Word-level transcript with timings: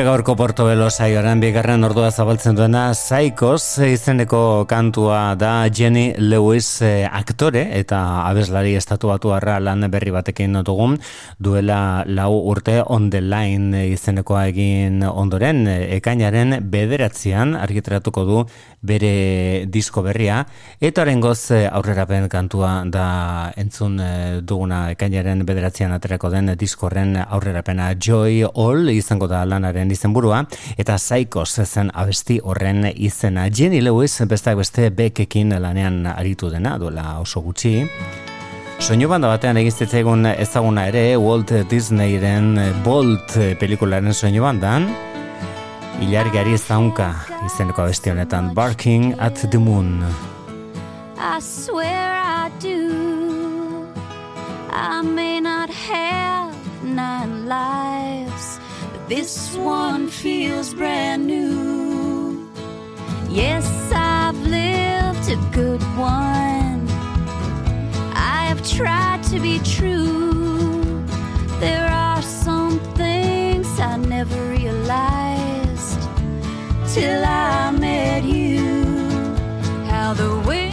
Gure 0.00 0.14
gaurko 0.16 0.32
Portobelo 0.32 0.86
saioaren 0.88 1.42
bigarren 1.42 1.84
ordua 1.84 2.06
zabaltzen 2.08 2.56
duena 2.56 2.94
Saikos 2.96 3.84
izeneko 3.84 4.64
kantua 4.64 5.34
da 5.36 5.66
Jenny 5.68 6.14
Lewis 6.16 6.80
eh, 6.80 7.04
aktore 7.04 7.66
eta 7.76 7.98
abeslari 8.24 8.72
estatu 8.78 9.10
batu 9.12 9.28
lan 9.28 9.84
berri 9.92 10.10
batekin 10.10 10.62
dugun 10.64 10.96
duela 11.38 12.02
lau 12.06 12.32
urte 12.48 12.80
on 12.86 13.10
the 13.10 13.20
line 13.20 13.76
izenekoa 13.92 14.46
egin 14.48 15.02
ondoren 15.02 15.68
ekainaren 15.68 16.64
bederatzean 16.70 17.54
argitaratuko 17.54 18.24
du 18.24 18.46
bere 18.80 19.66
disko 19.66 20.00
berria. 20.02 20.46
Eta 20.80 21.02
orengoz 21.02 21.50
eh, 21.50 21.68
aurrerapen 21.68 22.28
kantua 22.32 22.84
da 22.86 23.52
entzun 23.60 24.00
eh, 24.00 24.40
duguna 24.40 24.90
ekainaren 24.94 25.44
bederatzean 25.44 25.92
aterako 25.92 26.30
den 26.30 26.54
diskorren 26.56 27.18
aurrerapena 27.20 27.92
Joy 28.00 28.46
All 28.54 28.88
izango 28.94 29.28
da 29.28 29.44
lanaren 29.44 29.89
izenburua 29.90 30.44
eta 30.76 30.96
Psychos 30.96 31.60
zen 31.64 31.90
abesti 31.94 32.40
horren 32.42 32.86
izena. 32.94 33.48
Jenny 33.50 33.80
Lewis 33.80 34.20
besteak 34.26 34.56
beste 34.60 34.90
bekekin 34.90 35.54
lanean 35.60 36.06
aritu 36.06 36.50
dena 36.50 36.78
duela 36.78 37.18
oso 37.20 37.40
gutxi. 37.40 37.86
Soinu 38.80 39.08
banda 39.08 39.28
batean 39.28 39.58
egizitzaigun 39.60 40.24
ezaguna 40.32 40.86
ere 40.88 41.16
Walt 41.20 41.52
Disneyren 41.68 42.54
Bolt 42.84 43.36
pelikularen 43.60 44.14
soinu 44.14 44.42
bandan. 44.46 44.88
Ilargari 46.00 46.56
zaunka 46.56 47.10
izeneko 47.44 47.82
abesti 47.84 48.10
honetan 48.10 48.54
Barking 48.54 49.14
at 49.20 49.36
the 49.50 49.58
Moon. 49.58 50.00
I 51.18 51.38
swear 51.40 52.16
I 52.16 52.50
do. 52.58 53.86
I 54.72 55.02
may 55.02 55.40
not 55.40 55.68
have 55.68 56.54
nine 56.82 57.46
lives, 57.46 57.89
this 59.10 59.56
one 59.56 60.06
feels 60.06 60.72
brand 60.72 61.26
new. 61.26 62.48
Yes, 63.28 63.66
I've 63.92 64.40
lived 64.42 65.28
a 65.28 65.36
good 65.50 65.82
one. 65.98 66.86
I 68.14 68.44
have 68.46 68.62
tried 68.64 69.24
to 69.24 69.40
be 69.40 69.58
true. 69.76 71.04
There 71.58 71.88
are 71.88 72.22
some 72.22 72.78
things 72.94 73.66
I 73.80 73.96
never 73.96 74.40
realized 74.48 76.00
till 76.94 77.24
I 77.24 77.72
met 77.72 78.22
you. 78.22 78.84
How 79.90 80.14
the 80.14 80.40
wind 80.46 80.69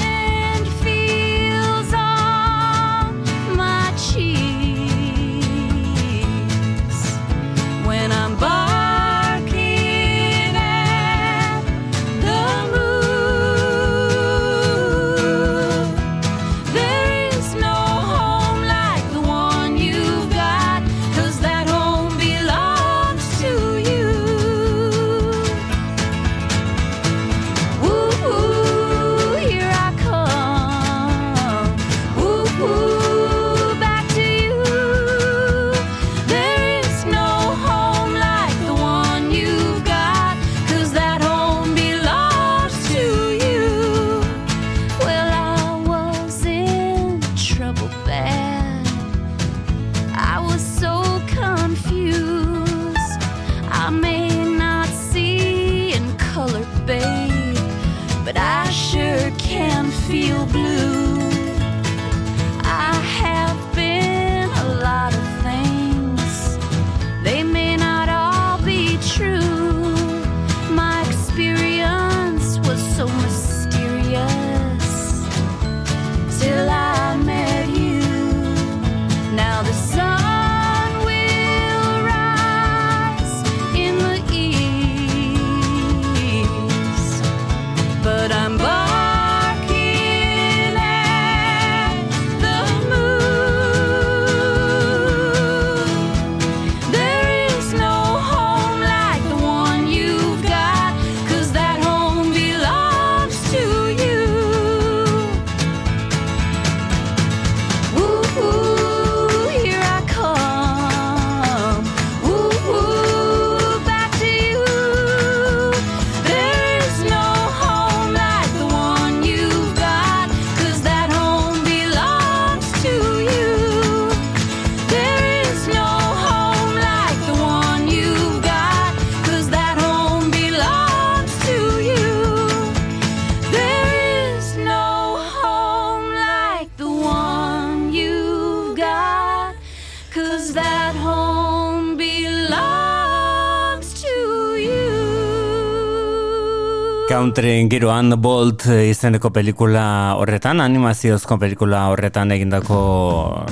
country 147.37 147.69
giroan 147.69 148.09
Bolt 148.17 148.63
eh, 148.65 148.89
izeneko 148.89 149.29
pelikula 149.29 150.15
horretan, 150.17 150.57
animaziozko 150.63 151.35
pelikula 151.37 151.83
horretan 151.91 152.33
egindako 152.33 152.77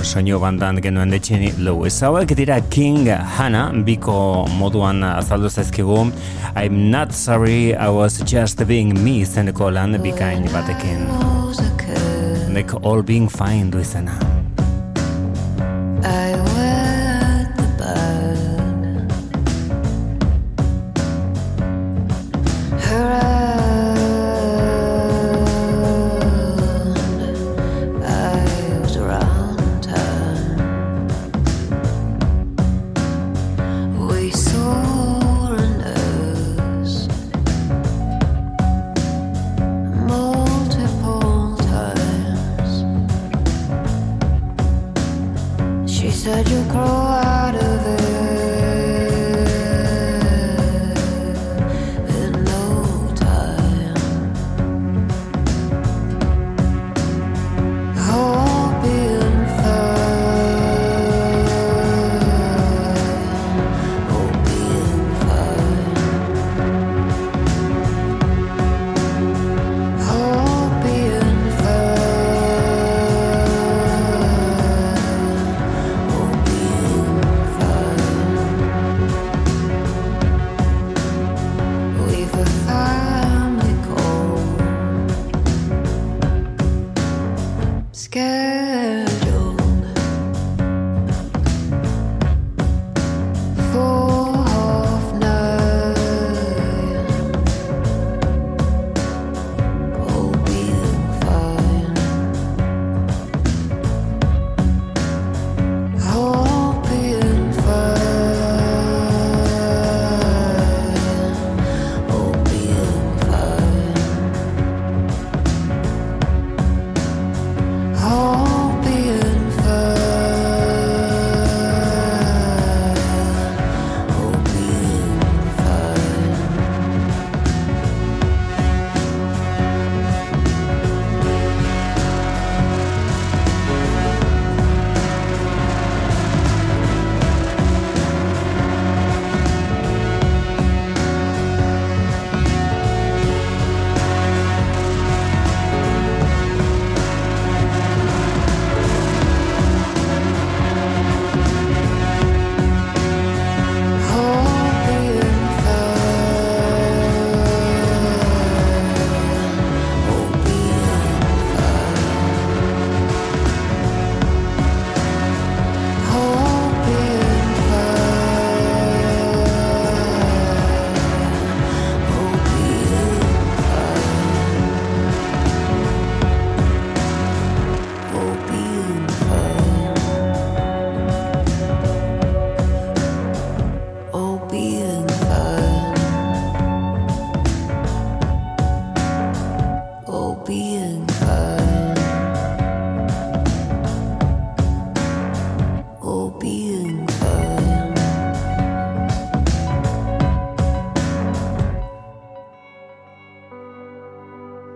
soinu 0.02 0.40
bandan 0.42 0.82
genuen 0.82 1.14
detxin 1.14 1.44
Lewis. 1.62 2.00
Hauek 2.02 2.34
dira 2.34 2.58
King 2.74 3.06
Hanna, 3.38 3.68
biko 3.86 4.48
moduan 4.58 5.04
azaldu 5.06 5.52
zaizkigu, 5.54 6.00
I'm 6.56 6.90
not 6.90 7.14
sorry, 7.14 7.76
I 7.76 7.90
was 7.90 8.24
just 8.26 8.66
being 8.66 8.96
me 9.04 9.20
izeneko 9.22 9.70
lan 9.70 9.94
bikain 10.02 10.50
batekin. 10.50 11.06
Nick 12.50 12.74
all 12.82 13.04
being 13.04 13.30
fine 13.30 13.70
du 13.70 13.78
izena. 13.78 14.18
All 14.18 14.24
being 14.24 14.26
fine 14.26 14.26
du 14.26 14.26
izena. 14.26 14.35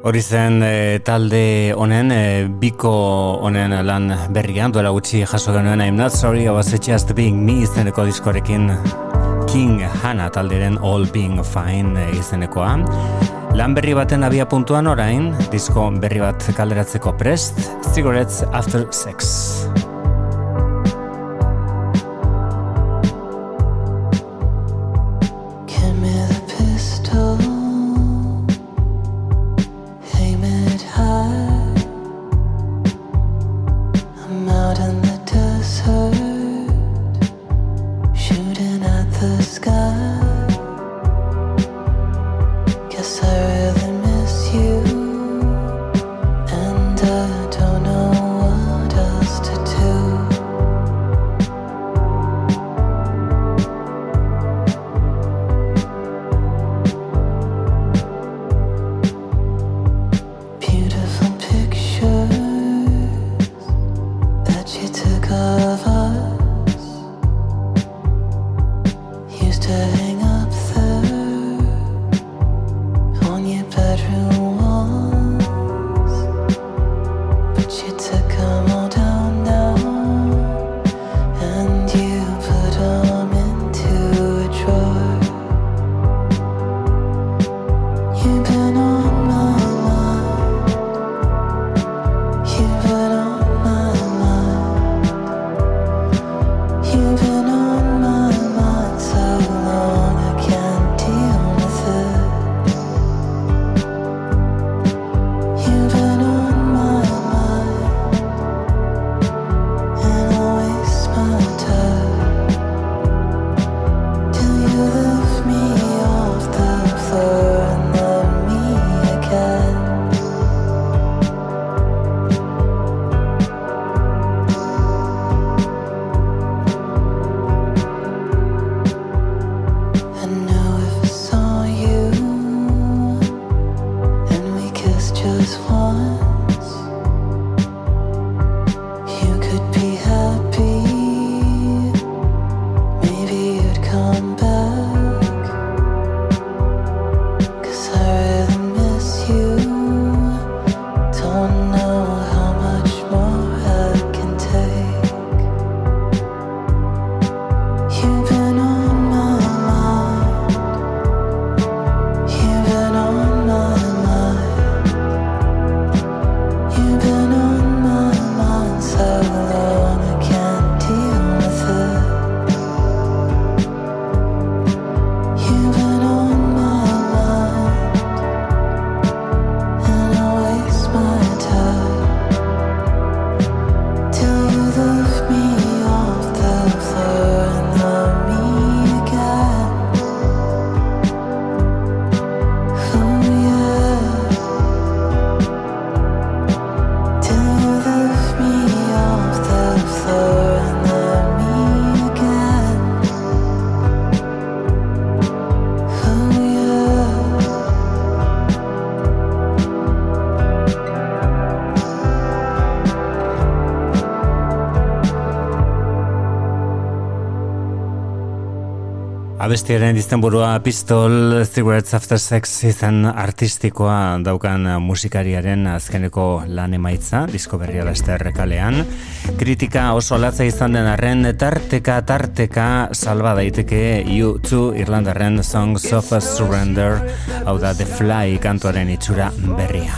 Hori 0.09 0.23
zen 0.25 0.63
e, 0.65 0.99
talde 1.05 1.69
honen, 1.77 2.09
e, 2.09 2.47
biko 2.49 2.89
honen 3.45 3.75
lan 3.85 4.07
berrian, 4.33 4.71
duela 4.73 4.89
gutxi 4.89 5.19
jaso 5.21 5.53
genuen 5.53 5.83
I'm 5.85 5.99
not 5.99 6.15
sorry, 6.17 6.47
I 6.47 6.49
was 6.49 6.71
just 6.81 7.13
being 7.13 7.45
me 7.45 7.59
izeneko 7.61 8.07
diskorekin 8.07 8.71
King 9.51 9.83
Hanna 10.01 10.31
talderen 10.33 10.79
All 10.81 11.05
Being 11.13 11.43
Fine 11.43 12.07
e, 12.07 12.07
izenekoa. 12.17 12.71
Lan 13.53 13.75
berri 13.77 13.93
baten 13.93 14.25
abia 14.25 14.49
puntuan 14.49 14.89
orain, 14.89 15.29
disko 15.53 15.85
berri 16.01 16.25
bat 16.25 16.49
kalderatzeko 16.57 17.13
prest, 17.21 17.61
Cigarettes 17.93 18.41
After 18.49 18.87
Sex. 18.89 19.77
Abestiaren 219.49 219.97
burua 220.21 220.61
Pistol 220.61 221.43
Cigarettes 221.43 221.95
After 221.95 222.19
Sex 222.19 222.65
izan 222.69 223.07
artistikoa 223.09 224.19
daukan 224.21 224.77
musikariaren 224.77 225.65
azkeneko 225.71 226.43
lan 226.45 226.75
emaitza, 226.77 227.23
disko 227.25 227.57
berria 227.57 227.81
beste 227.83 228.13
errekalean. 228.13 228.85
Kritika 229.41 229.87
oso 229.97 230.21
latza 230.21 230.45
izan 230.45 230.77
den 230.77 230.85
arren, 230.85 231.25
tarteka, 231.33 231.97
tarteka, 232.05 232.89
salba 232.93 233.33
daiteke 233.41 234.05
U2 234.05 234.77
Irlandarren 234.83 235.41
Songs 235.41 235.89
of 235.97 236.13
a 236.13 236.21
Surrender, 236.21 237.01
hau 237.41 237.57
da 237.57 237.73
The 237.73 237.89
Fly 237.89 238.37
kantuaren 238.37 238.93
itxura 238.93 239.31
berria. 239.57 239.97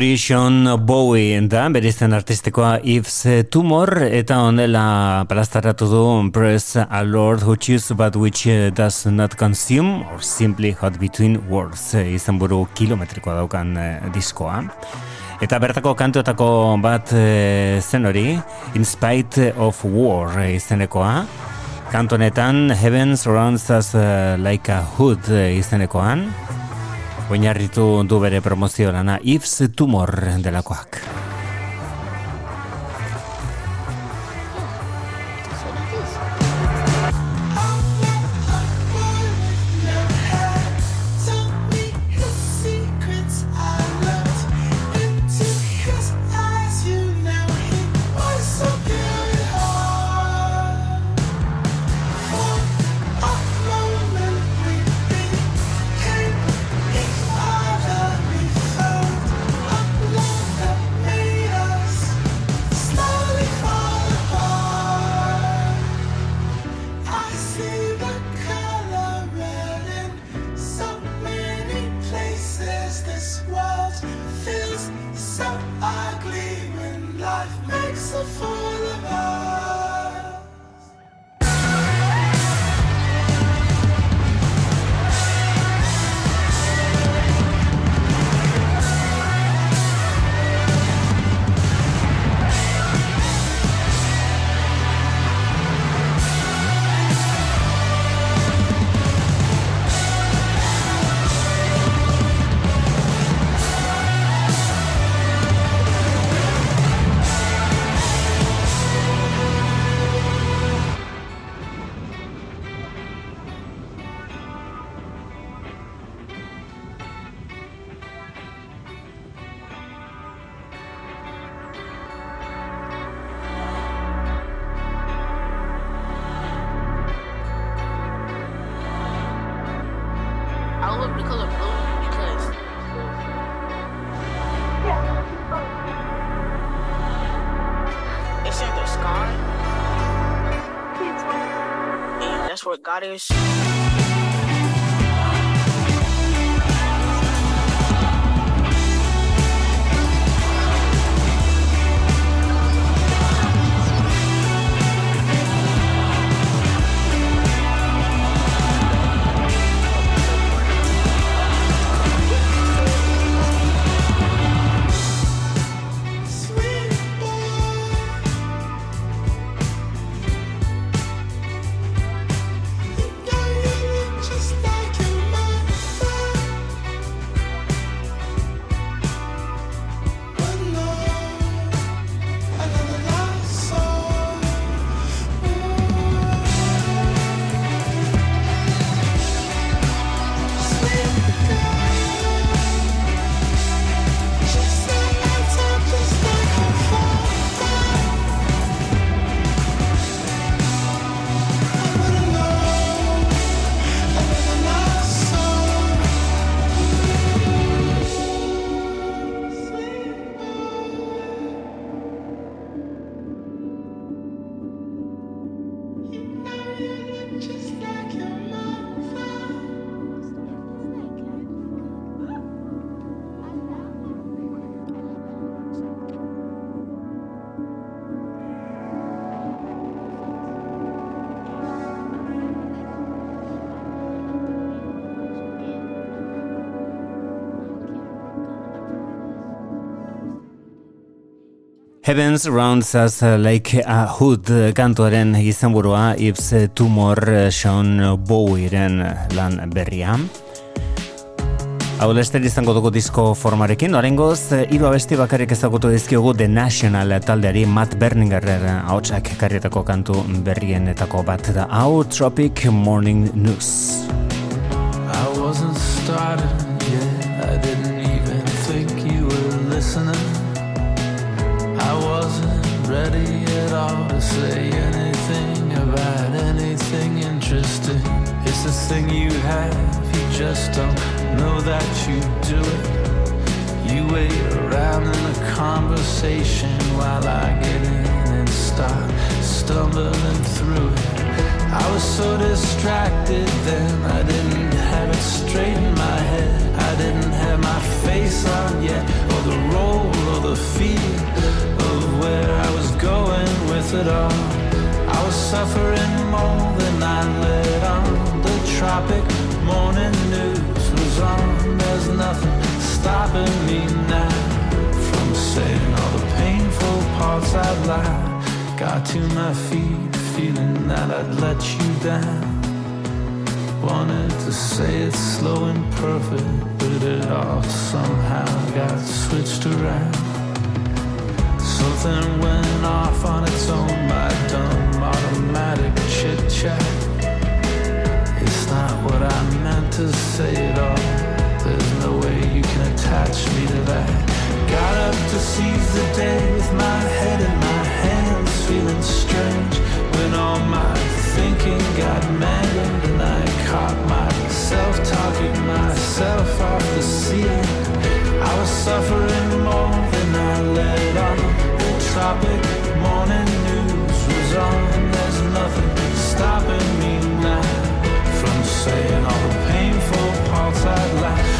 Sean 0.00 0.64
Bowie 0.86 1.36
da, 1.44 1.66
berizten 1.68 2.14
artistikoa 2.16 2.78
Yves 2.82 3.26
Tumor, 3.52 3.90
eta 4.06 4.38
honela 4.40 5.26
plastaratu 5.28 5.88
du 5.90 6.30
Press 6.32 6.76
a 6.76 7.02
Lord 7.04 7.42
who 7.42 7.54
choose 7.56 7.92
but 7.92 8.16
which 8.16 8.46
does 8.74 9.04
not 9.06 9.36
consume, 9.36 10.02
or 10.10 10.22
simply 10.22 10.72
hot 10.72 10.98
between 10.98 11.36
words, 11.50 11.92
izan 11.94 12.38
buru 12.38 12.66
kilometrikoa 12.74 13.34
daukan 13.42 13.76
eh, 13.76 14.08
diskoa. 14.14 14.62
Eta 15.42 15.58
bertako 15.60 15.92
kantuetako 15.94 16.78
bat 16.80 17.12
eh, 17.12 17.82
zen 17.82 18.08
hori, 18.08 18.38
In 18.74 18.84
Spite 18.84 19.52
of 19.58 19.84
War 19.84 20.32
izenekoa, 20.48 21.26
kantonetan 21.92 22.70
Heaven 22.72 23.18
Surrounds 23.20 23.68
Us 23.68 23.92
eh, 23.94 24.38
Like 24.40 24.72
a 24.72 24.80
Hood 24.96 25.28
izenekoan, 25.28 26.30
oinarritu 27.30 28.02
du 28.10 28.18
bere 28.18 28.40
promozio 28.42 28.90
lana 28.92 29.18
Yves 29.22 29.70
Tumor 29.76 30.10
delakoak. 30.42 31.29
Daughters. 143.00 143.29
Heavens 242.10 242.48
Rounds 242.48 242.92
Us 242.96 243.22
Like 243.22 243.84
a 243.86 244.04
Hood 244.18 244.48
kantuaren 244.74 245.36
izenburua 245.38 246.16
Ips 246.18 246.48
Tumor 246.74 247.20
Sean 247.54 248.00
Bowieren 248.26 248.96
lan 249.38 249.70
berria. 249.70 250.16
Hau 252.02 252.08
lester 252.10 252.42
izango 252.42 252.74
dugu 252.74 252.90
disko 252.90 253.28
formarekin, 253.38 253.94
orengoz, 253.94 254.40
hiru 254.72 254.88
abesti 254.88 255.20
bakarrik 255.20 255.54
ezagutu 255.54 255.92
dizkiogu 255.94 256.34
The 256.34 256.48
National 256.50 257.14
taldeari 257.22 257.62
Matt 257.62 257.94
Berningerrer 258.02 258.66
hautsak 258.90 259.30
karrietako 259.38 259.84
kantu 259.86 260.18
berrienetako 260.42 261.22
bat 261.22 261.52
da 261.54 261.68
hau 261.70 262.02
Tropic 262.02 262.64
Morning 262.72 263.30
News. 263.38 264.02
I 265.14 265.38
wasn't 265.38 265.78
started 265.78 266.58
yet, 266.90 267.46
I 267.46 267.56
didn't 267.62 268.02
even 268.02 268.42
think 268.66 268.98
you 269.06 269.30
were 269.30 269.76
listening. 269.76 270.29
I 273.20 273.22
wasn't 273.22 273.50
at 273.50 273.72
all 273.72 274.08
to 274.08 274.20
say 274.20 274.70
anything 274.70 275.72
about 275.72 276.34
anything 276.34 277.18
interesting. 277.18 278.00
It's 278.46 278.62
the 278.64 278.72
thing 278.88 279.10
you 279.10 279.30
have, 279.30 279.74
you 280.14 280.38
just 280.38 280.72
don't 280.72 280.94
know 281.36 281.60
that 281.60 281.90
you 282.08 282.20
do 282.48 282.60
it. 282.76 283.92
You 283.92 284.06
wait 284.14 284.40
around 284.56 285.02
in 285.04 285.24
a 285.34 285.54
conversation 285.54 286.78
while 286.96 287.26
I 287.26 287.58
get 287.62 287.82
in 287.82 288.06
and 288.38 288.48
start 288.48 289.10
stumbling 289.42 290.42
through 290.56 290.88
it. 290.88 291.10
I 291.72 291.90
was 291.92 292.02
so 292.02 292.38
distracted 292.38 293.46
then, 293.68 294.02
I 294.02 294.22
didn't 294.22 294.72
have 294.92 295.10
it 295.10 295.22
straight 295.22 295.76
in 295.76 295.94
my 295.94 296.18
head. 296.32 296.80
I 296.80 296.96
didn't 296.96 297.32
have 297.32 297.60
my 297.60 297.80
face 298.04 298.46
on 298.46 298.82
yet, 298.82 299.04
or 299.32 299.42
the 299.50 299.58
roll 299.74 300.06
or 300.32 300.40
the 300.48 300.56
feel 300.56 301.00
it 304.00 304.08
all. 304.08 304.32
I 305.16 305.18
was 305.26 305.34
suffering 305.34 306.12
more 306.36 306.66
than 306.80 307.02
I 307.02 307.20
let 307.44 307.82
on. 307.96 308.42
The 308.42 308.56
tropic 308.76 309.26
morning 309.72 310.16
news 310.34 310.84
was 310.92 311.20
on. 311.20 311.78
There's 311.78 312.08
nothing 312.08 312.62
stopping 312.80 313.54
me 313.66 313.80
now 314.16 314.36
from 315.08 315.28
saying 315.34 315.94
all 316.00 316.12
the 316.18 316.26
painful 316.42 316.98
parts 317.18 317.54
I'd 317.54 317.86
lie. 317.86 318.76
Got 318.78 319.04
to 319.12 319.20
my 319.40 319.52
feet, 319.68 320.16
feeling 320.34 320.88
that 320.88 321.08
I'd 321.18 321.34
let 321.44 321.60
you 321.76 321.88
down. 322.10 322.42
Wanted 323.82 324.30
to 324.44 324.52
say 324.52 324.92
it 325.08 325.14
slow 325.14 325.64
and 325.64 325.84
perfect, 325.94 326.78
but 326.78 327.02
it 327.02 327.26
all 327.28 327.62
somehow 327.62 328.48
got 328.74 328.98
switched 329.00 329.66
around. 329.66 330.29
Something 331.80 332.40
went 332.40 332.84
off 332.84 333.24
on 333.24 333.44
its 333.44 333.70
own, 333.70 333.88
my 334.06 334.28
dumb 334.48 335.02
automatic 335.02 335.94
chit 336.10 336.38
chat. 336.50 336.82
It's 338.42 338.66
not 338.66 338.92
what 339.04 339.22
I 339.22 339.38
meant 339.64 339.90
to 339.94 340.12
say 340.12 340.54
at 340.56 340.78
all. 340.78 341.04
There's 341.64 341.92
no 342.04 342.18
way 342.18 342.36
you 342.54 342.62
can 342.62 342.82
attach 342.92 343.46
me 343.54 343.66
to 343.66 343.80
that. 343.92 344.10
Got 344.68 344.96
up 345.08 345.14
to 345.32 345.38
seize 345.38 345.94
the 345.94 346.06
day 346.20 346.52
with 346.52 346.70
my 346.74 347.00
head 347.18 347.40
in 347.48 347.56
my 347.68 347.84
hands, 348.04 348.52
feeling 348.66 349.02
strange 349.02 349.76
when 350.16 350.34
all 350.34 350.60
my 350.60 350.94
thinking 351.34 351.84
got 351.96 352.22
mangled 352.44 353.10
and 353.10 353.22
I 353.22 353.42
caught 353.70 353.98
myself 354.06 354.94
talking 355.16 355.66
myself 355.66 356.60
off 356.60 356.84
the 356.94 357.02
ceiling. 357.02 357.64
I 358.42 358.52
was 358.60 358.68
suffering 358.68 359.48
more 359.64 359.96
than 360.12 360.34
I 360.34 360.60
let 360.76 361.16
on. 361.16 361.59
The 362.10 362.16
tropic 362.16 362.64
morning 362.98 363.46
news 363.66 364.26
was 364.26 364.56
on. 364.56 365.12
There's 365.12 365.42
nothing 365.54 366.16
stopping 366.16 366.98
me 366.98 367.20
now 367.40 367.62
from 368.40 368.64
saying 368.64 369.24
all 369.24 369.48
the 369.48 369.70
painful 369.70 370.50
parts 370.50 370.84
I'd 370.84 371.20
like. 371.22 371.59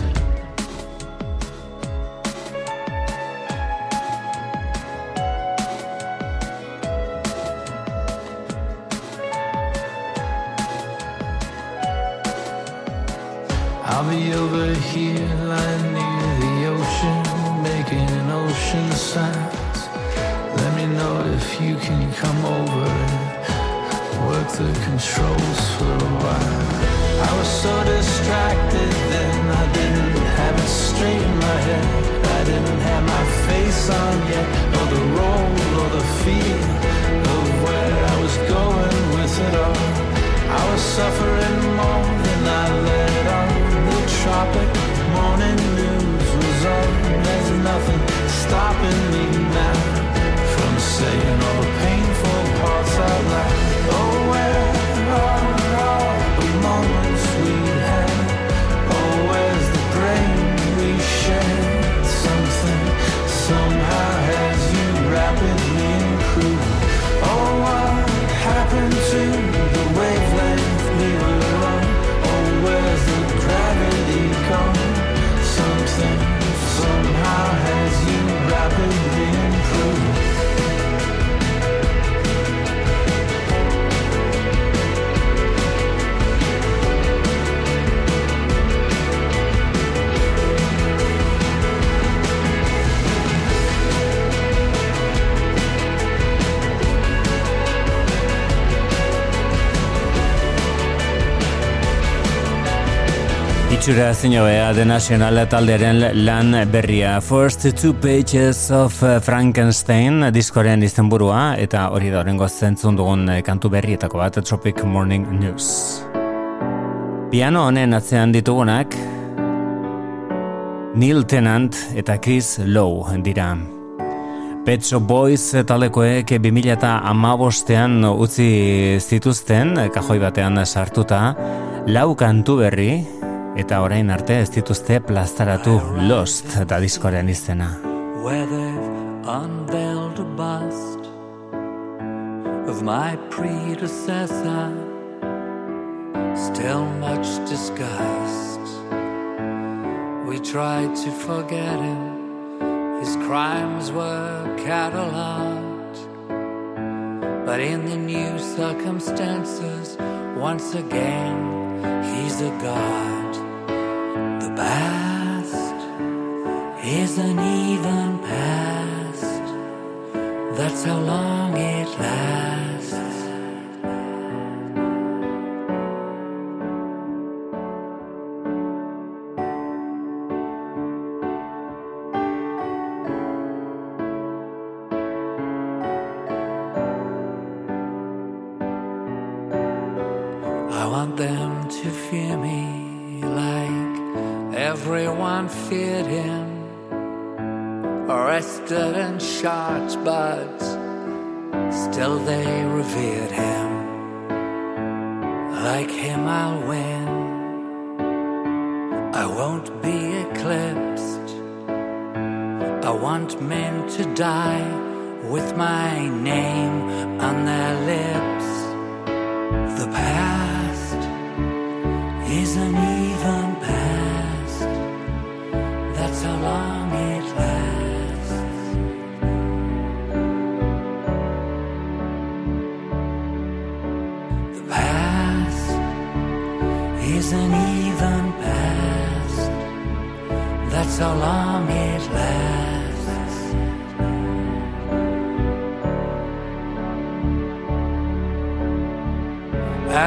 Itxura 103.81 104.11
zinobea 104.13 104.73
de 104.77 104.83
National 104.85 105.39
taldearen 105.49 106.03
lan 106.21 106.53
berria. 106.69 107.15
First 107.19 107.65
Two 107.81 107.95
Pages 107.97 108.69
of 108.69 108.93
Frankenstein 109.25 110.27
diskoren 110.29 110.83
izenburua 110.85 111.55
eta 111.57 111.87
hori 111.89 112.11
da 112.13 112.19
horrengo 112.19 112.45
zentzun 112.45 112.99
dugun 112.99 113.25
kantu 113.41 113.71
berrietako 113.73 114.19
bat 114.21 114.35
Tropic 114.45 114.83
Morning 114.85 115.25
News. 115.33 115.65
Piano 117.31 117.63
honen 117.71 117.97
atzean 117.97 118.29
ditugunak 118.31 118.93
Neil 120.93 121.25
Tennant 121.25 121.73
eta 121.97 122.19
Chris 122.21 122.59
Lowe 122.61 123.17
dira. 123.25 123.55
Pet 124.61 124.85
Shop 124.85 125.01
Boys 125.09 125.55
taldekoek 125.65 126.35
2008an 126.37 128.05
utzi 128.13 128.99
zituzten, 129.01 129.73
kajoi 129.89 130.19
batean 130.21 130.61
sartuta, 130.67 131.33
lau 131.87 132.13
kantu 132.13 132.59
berri, 132.61 132.91
eta 133.57 133.81
orain 133.81 134.09
arte 134.09 134.39
ez 134.41 134.49
dituzte 134.49 134.99
plazaratu 134.99 135.79
Lost 136.07 136.57
da 136.67 136.79
diskoren 136.79 137.29
izena. 137.29 137.69
where 138.23 138.45
they've 138.45 138.91
bust 140.37 140.99
of 142.67 142.81
my 142.83 143.17
predecessor. 143.29 144.71
Still 146.35 146.85
much 146.99 147.27
disgust. 147.49 148.59
We 150.27 150.39
tried 150.39 150.95
to 151.03 151.11
forget 151.11 151.79
him, 151.79 152.99
his 152.99 153.15
crimes 153.27 153.91
were 153.91 154.55
catalogued. 154.65 155.97
But 157.45 157.59
in 157.59 157.85
the 157.85 157.97
new 157.97 158.39
circumstances, 158.39 159.97
once 160.37 160.73
again, 160.75 161.61
He's 162.03 162.41
a 162.41 162.49
god. 162.61 163.20
Past 164.61 165.81
is 166.85 167.17
an 167.17 167.39
even 167.39 168.19
past. 168.19 169.45
That's 170.55 170.83
how 170.83 170.99
long 170.99 171.57
it 171.57 171.87
lasts. 171.99 172.60
Arrested 198.71 198.95
and 198.95 199.21
shot, 199.21 200.05
but 200.05 200.59
still 201.71 202.19
they 202.19 202.63
revered 202.63 203.31
him. 203.31 203.69
Like 205.63 205.91
him, 205.91 206.25
I'll 206.25 206.67
win. 206.67 207.07
I 209.13 209.25
won't 209.25 209.81
be 209.81 210.13
eclipsed. 210.25 211.35
I 212.87 212.91
want 212.91 213.41
men 213.41 213.89
to 213.97 214.05
die 214.15 214.65
with 215.29 215.57
my 215.57 216.07
name 216.07 217.19
on 217.19 217.45
their 217.45 217.73
lips. 217.91 218.47
The 219.81 219.87
past 219.91 220.40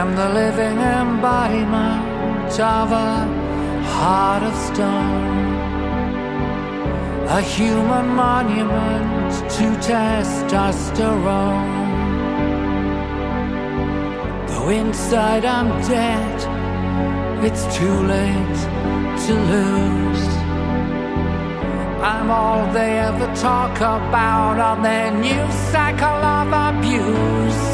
am 0.01 0.17
the 0.17 0.29
living 0.29 0.79
embodiment 0.79 2.55
of 2.59 2.91
a 2.91 3.15
heart 3.95 4.43
of 4.43 4.55
stone, 4.69 5.47
a 7.39 7.41
human 7.41 8.07
monument 8.09 9.31
to 9.57 9.67
testosterone. 9.89 11.75
Though 14.49 14.71
inside 14.71 15.45
I'm 15.45 15.71
dead, 15.83 16.37
it's 17.47 17.65
too 17.77 17.97
late 18.15 18.61
to 19.27 19.33
lose. 19.55 20.27
I'm 22.11 22.29
all 22.33 22.67
they 22.73 22.99
ever 22.99 23.29
talk 23.37 23.77
about 23.77 24.59
on 24.59 24.83
their 24.83 25.13
new 25.13 25.47
cycle 25.73 26.21
of 26.39 26.49
abuse. 26.69 27.74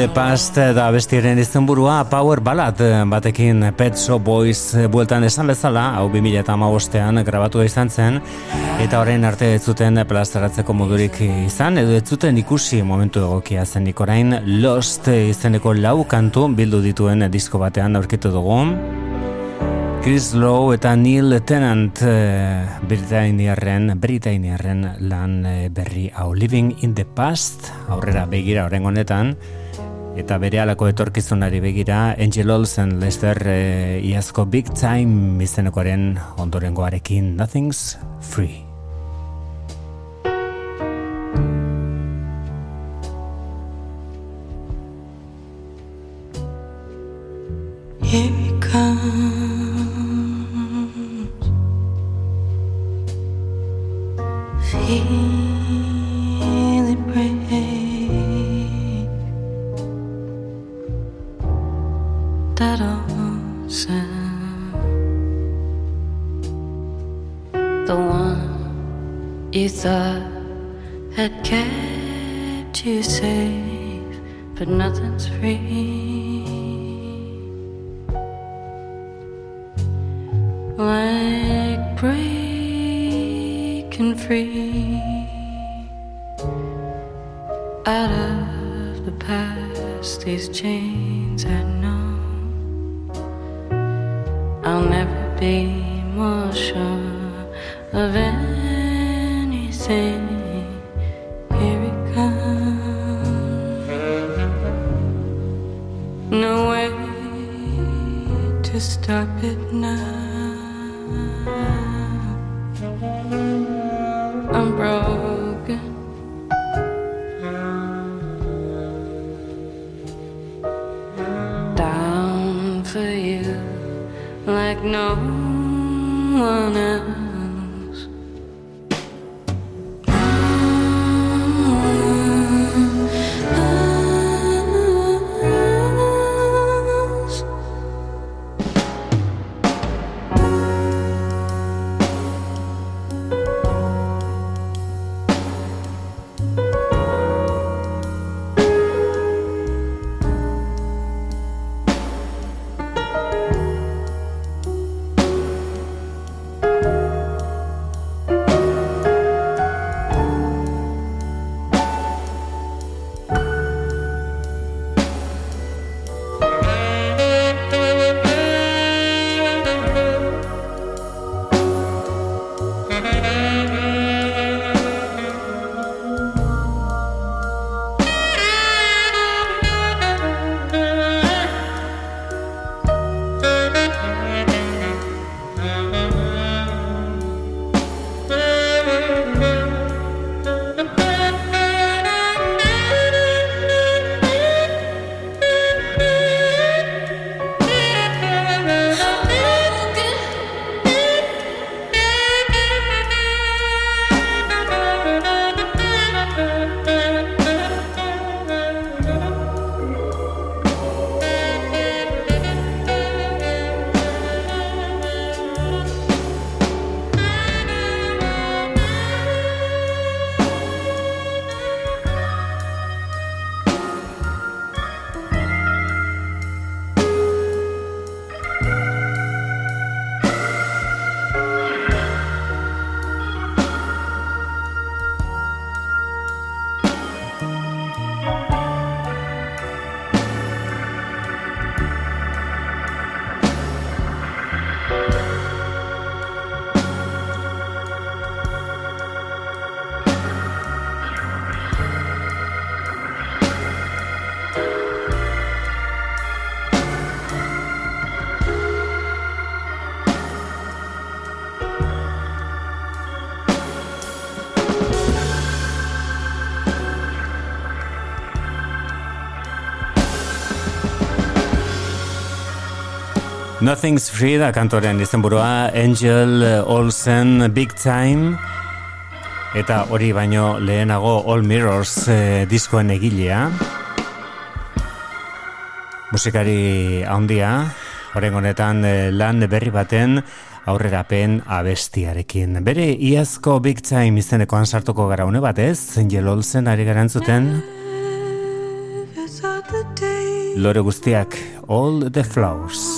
The 0.00 0.14
Past 0.14 0.56
da 0.56 0.86
bestiaren 0.94 1.38
izenburua 1.42 2.06
Power 2.08 2.40
Ballad 2.40 2.78
batekin 3.10 3.66
Pet 3.76 3.98
Shop 4.00 4.22
Boys 4.24 4.72
bueltan 4.88 5.26
esan 5.28 5.50
bezala, 5.50 5.82
hau 5.98 6.06
2008an 6.08 7.20
grabatu 7.26 7.60
izan 7.60 7.90
zen, 7.90 8.16
eta 8.80 9.02
orain 9.02 9.26
arte 9.28 9.50
ez 9.58 9.60
zuten 9.60 10.00
plazaratzeko 10.08 10.72
modurik 10.72 11.20
izan, 11.20 11.76
edo 11.82 11.92
ez 11.98 12.06
zuten 12.08 12.40
ikusi 12.40 12.80
momentu 12.82 13.20
egokia 13.26 13.66
zenik 13.66 14.00
orain 14.00 14.38
Lost 14.62 15.12
izeneko 15.12 15.74
lau 15.76 16.06
kantu 16.08 16.48
bildu 16.48 16.80
dituen 16.80 17.28
disko 17.28 17.60
batean 17.60 18.00
aurkitu 18.00 18.32
dugu. 18.32 18.62
Chris 20.00 20.32
Lowe 20.32 20.78
eta 20.78 20.94
Neil 20.96 21.42
Tennant 21.44 22.00
eh, 22.08 22.64
Britainiarren, 22.88 23.98
Britainiarren 24.00 24.86
lan 25.12 25.40
eh, 25.44 25.68
berri 25.68 26.08
hau 26.14 26.32
Living 26.32 26.78
in 26.80 26.94
the 26.94 27.04
Past, 27.04 27.68
aurrera 27.92 28.24
begira 28.24 28.64
horren 28.64 28.88
honetan, 28.88 29.36
eta 30.18 30.38
bere 30.42 30.60
alako 30.62 30.88
etorkizunari 30.90 31.60
begira 31.60 32.14
Angel 32.18 32.50
Olsen 32.50 32.98
Lester 33.00 33.38
eh, 33.46 34.00
iazko 34.12 34.46
Big 34.46 34.72
Time 34.74 35.42
izenekoaren 35.44 36.18
ondorengoarekin 36.38 37.36
Nothing's 37.36 37.98
Free. 38.20 38.69
like 80.80 81.96
breaking 81.96 82.40
free 84.16 84.98
out 87.84 88.10
of 88.10 89.04
the 89.04 89.12
past, 89.18 90.24
these 90.24 90.48
chains 90.48 91.44
I 91.44 91.62
know 91.82 92.16
I'll 94.64 94.88
never 94.88 95.36
be 95.38 95.66
more 96.14 96.50
sure 96.52 97.50
of 97.92 98.16
anything. 98.16 99.18
Here 101.58 101.82
it 101.90 102.14
comes. 102.14 103.88
No 106.30 106.70
way 106.70 106.88
to 108.62 108.80
stop 108.80 109.28
it 109.42 109.72
now. 109.72 110.09
Nothing's 273.60 274.08
Free 274.08 274.38
da 274.40 274.54
kantoren 274.56 275.02
izenburua 275.04 275.68
Angel 275.76 276.40
Olsen 276.64 277.44
Big 277.52 277.74
Time 277.76 278.38
eta 279.52 279.82
hori 279.92 280.14
baino 280.16 280.54
lehenago 280.56 281.18
All 281.28 281.44
Mirrors 281.44 282.08
eh, 282.08 282.46
diskoen 282.48 282.88
egilea. 282.94 283.42
Musikari 286.08 287.02
handia 287.04 287.50
horren 288.14 288.38
honetan 288.40 288.80
eh, 288.88 289.10
lan 289.12 289.44
berri 289.44 289.68
baten 289.74 290.22
aurrerapen 290.64 291.42
abestiarekin. 291.44 292.62
Bere 292.64 292.88
iazko 292.96 293.58
Big 293.60 293.84
Time 293.84 294.24
izenekoan 294.24 294.64
sartuko 294.64 295.04
gara 295.12 295.28
une 295.28 295.44
batez 295.44 295.98
Angel 296.00 296.32
Olsen 296.32 296.64
ari 296.64 296.88
garantzuten 296.88 297.52
Lore 300.56 300.80
guztiak 300.80 301.36
All 301.68 302.08
the 302.10 302.24
Flowers. 302.24 302.89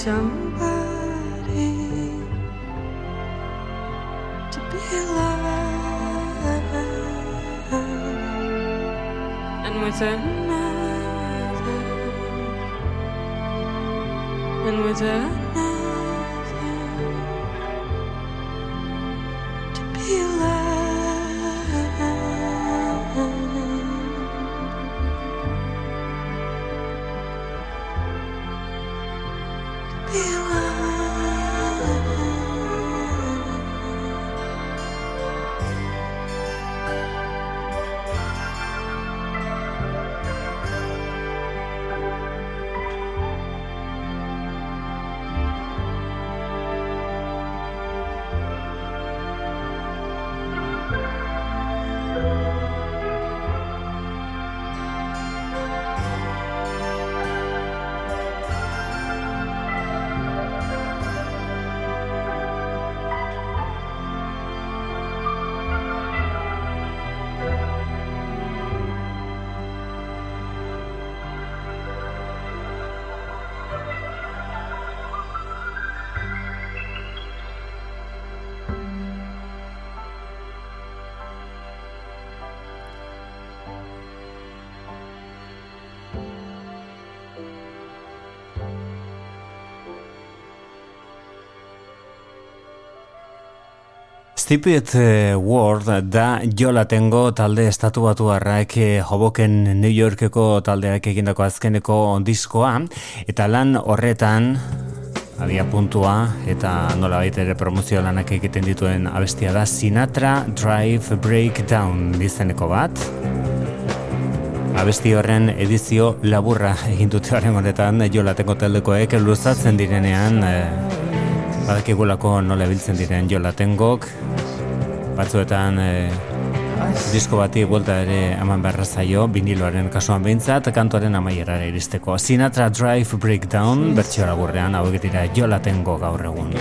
some 0.00 0.39
Stupid 94.50 94.88
eh, 94.94 95.36
World 95.36 96.10
da 96.10 96.40
jola 96.42 96.82
tengo 96.90 97.30
talde 97.30 97.68
estatu 97.70 98.02
batu 98.02 98.32
harraek 98.34 98.72
hoboken 99.06 99.52
New 99.78 99.92
Yorkeko 99.94 100.58
taldeak 100.66 101.06
egindako 101.06 101.44
azkeneko 101.44 101.98
diskoa. 102.26 102.72
Eta 103.30 103.46
lan 103.46 103.76
horretan 103.78 104.56
abia 105.38 105.62
puntua 105.70 106.16
eta 106.50 106.96
nola 106.98 107.22
ere 107.24 107.54
promozio 107.54 108.02
lanak 108.02 108.32
egiten 108.40 108.66
dituen 108.66 109.06
abestia 109.06 109.52
da 109.54 109.62
Sinatra 109.66 110.44
Drive 110.50 111.14
Breakdown 111.22 112.18
izeneko 112.18 112.66
bat. 112.74 112.90
Abesti 114.82 115.14
horren 115.14 115.52
edizio 115.54 116.16
laburra 116.24 116.74
egin 116.90 117.08
dute 117.08 117.36
horren 117.36 117.54
honetan 117.54 118.02
jola 118.10 118.34
tengo 118.34 118.58
taldekoek 118.58 119.14
luzatzen 119.22 119.78
direnean 119.78 120.42
eh, 120.42 120.99
badakigulako 121.70 122.40
nola 122.42 122.66
biltzen 122.66 122.96
diren 122.98 123.28
jolatengok. 123.30 124.08
Batzuetan 125.14 125.78
eh, 125.78 126.10
disko 127.12 127.38
bati 127.38 127.62
buelta 127.70 128.00
ere 128.02 128.18
eman 128.40 128.64
beharra 128.64 128.86
zaio 128.86 129.28
viniloaren 129.30 129.90
kasuan 129.94 130.26
behintzat 130.26 130.72
kantuaren 130.74 131.14
amaierara 131.20 131.70
iristeko. 131.70 132.18
Sinatra 132.18 132.70
Drive 132.74 133.22
Breakdown 133.22 133.92
bertsio 133.94 134.26
laburrean 134.26 134.74
hau 134.74 134.86
dira 134.90 135.26
jolatengo 135.36 135.98
gaur 136.02 136.26
egun 136.32 136.54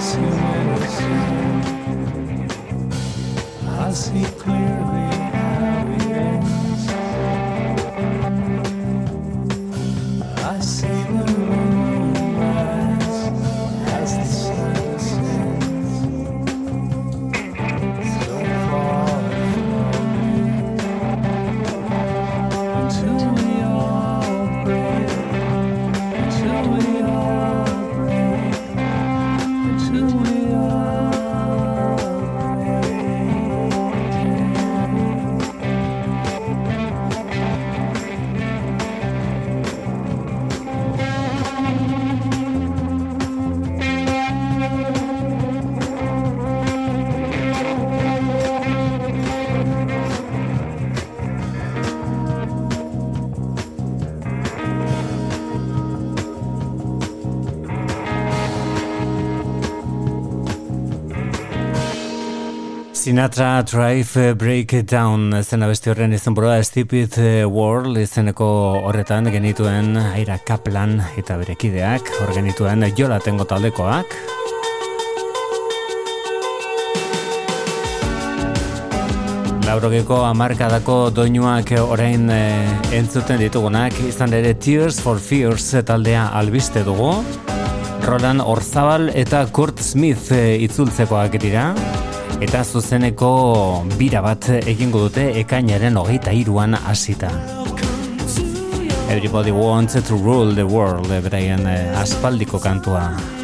see 3.92 4.24
Sinatra 63.08 63.62
Drive 63.64 64.34
Breakdown 64.36 65.30
zena 65.40 65.64
besti 65.70 65.88
horren 65.88 66.12
izen 66.12 66.34
burua 66.36 66.58
Stupid 66.60 67.14
World 67.48 67.96
izeneko 67.96 68.44
horretan 68.84 69.30
genituen 69.32 69.96
Aira 69.96 70.36
Kaplan 70.44 70.98
eta 71.16 71.38
berekideak 71.40 72.10
hor 72.18 72.34
genituen 72.36 72.84
Jola 72.98 73.16
Tengo 73.24 73.46
taldekoak. 73.48 74.12
Laurogeko 79.64 80.18
amarkadako 80.28 80.98
doinuak 81.08 81.72
orain 81.80 82.28
e, 82.28 82.42
entzuten 82.98 83.40
ditugunak. 83.40 83.96
Izan 84.04 84.36
ere 84.36 84.52
Tears 84.52 85.00
for 85.00 85.16
Fears 85.16 85.70
taldea 85.80 86.28
albiste 86.36 86.84
dugu. 86.84 87.14
Roland 88.04 88.44
Orzabal 88.44 89.08
eta 89.16 89.46
Kurt 89.48 89.80
Smith 89.80 90.28
e, 90.28 90.58
itzultzekoak 90.68 91.40
dira 91.40 91.70
eta 92.40 92.60
zuzeneko 92.64 93.30
bira 93.98 94.20
bat 94.22 94.46
egingo 94.58 95.06
dute 95.08 95.24
ekainaren 95.40 95.96
hogeita 95.98 96.32
iruan 96.32 96.76
hasita. 96.78 97.30
Everybody 99.08 99.50
wants 99.52 99.94
to 99.94 100.14
rule 100.16 100.54
the 100.54 100.66
world, 100.66 101.08
beraien 101.08 101.66
eh, 101.66 101.98
aspaldiko 101.98 102.60
kantua 102.60 103.37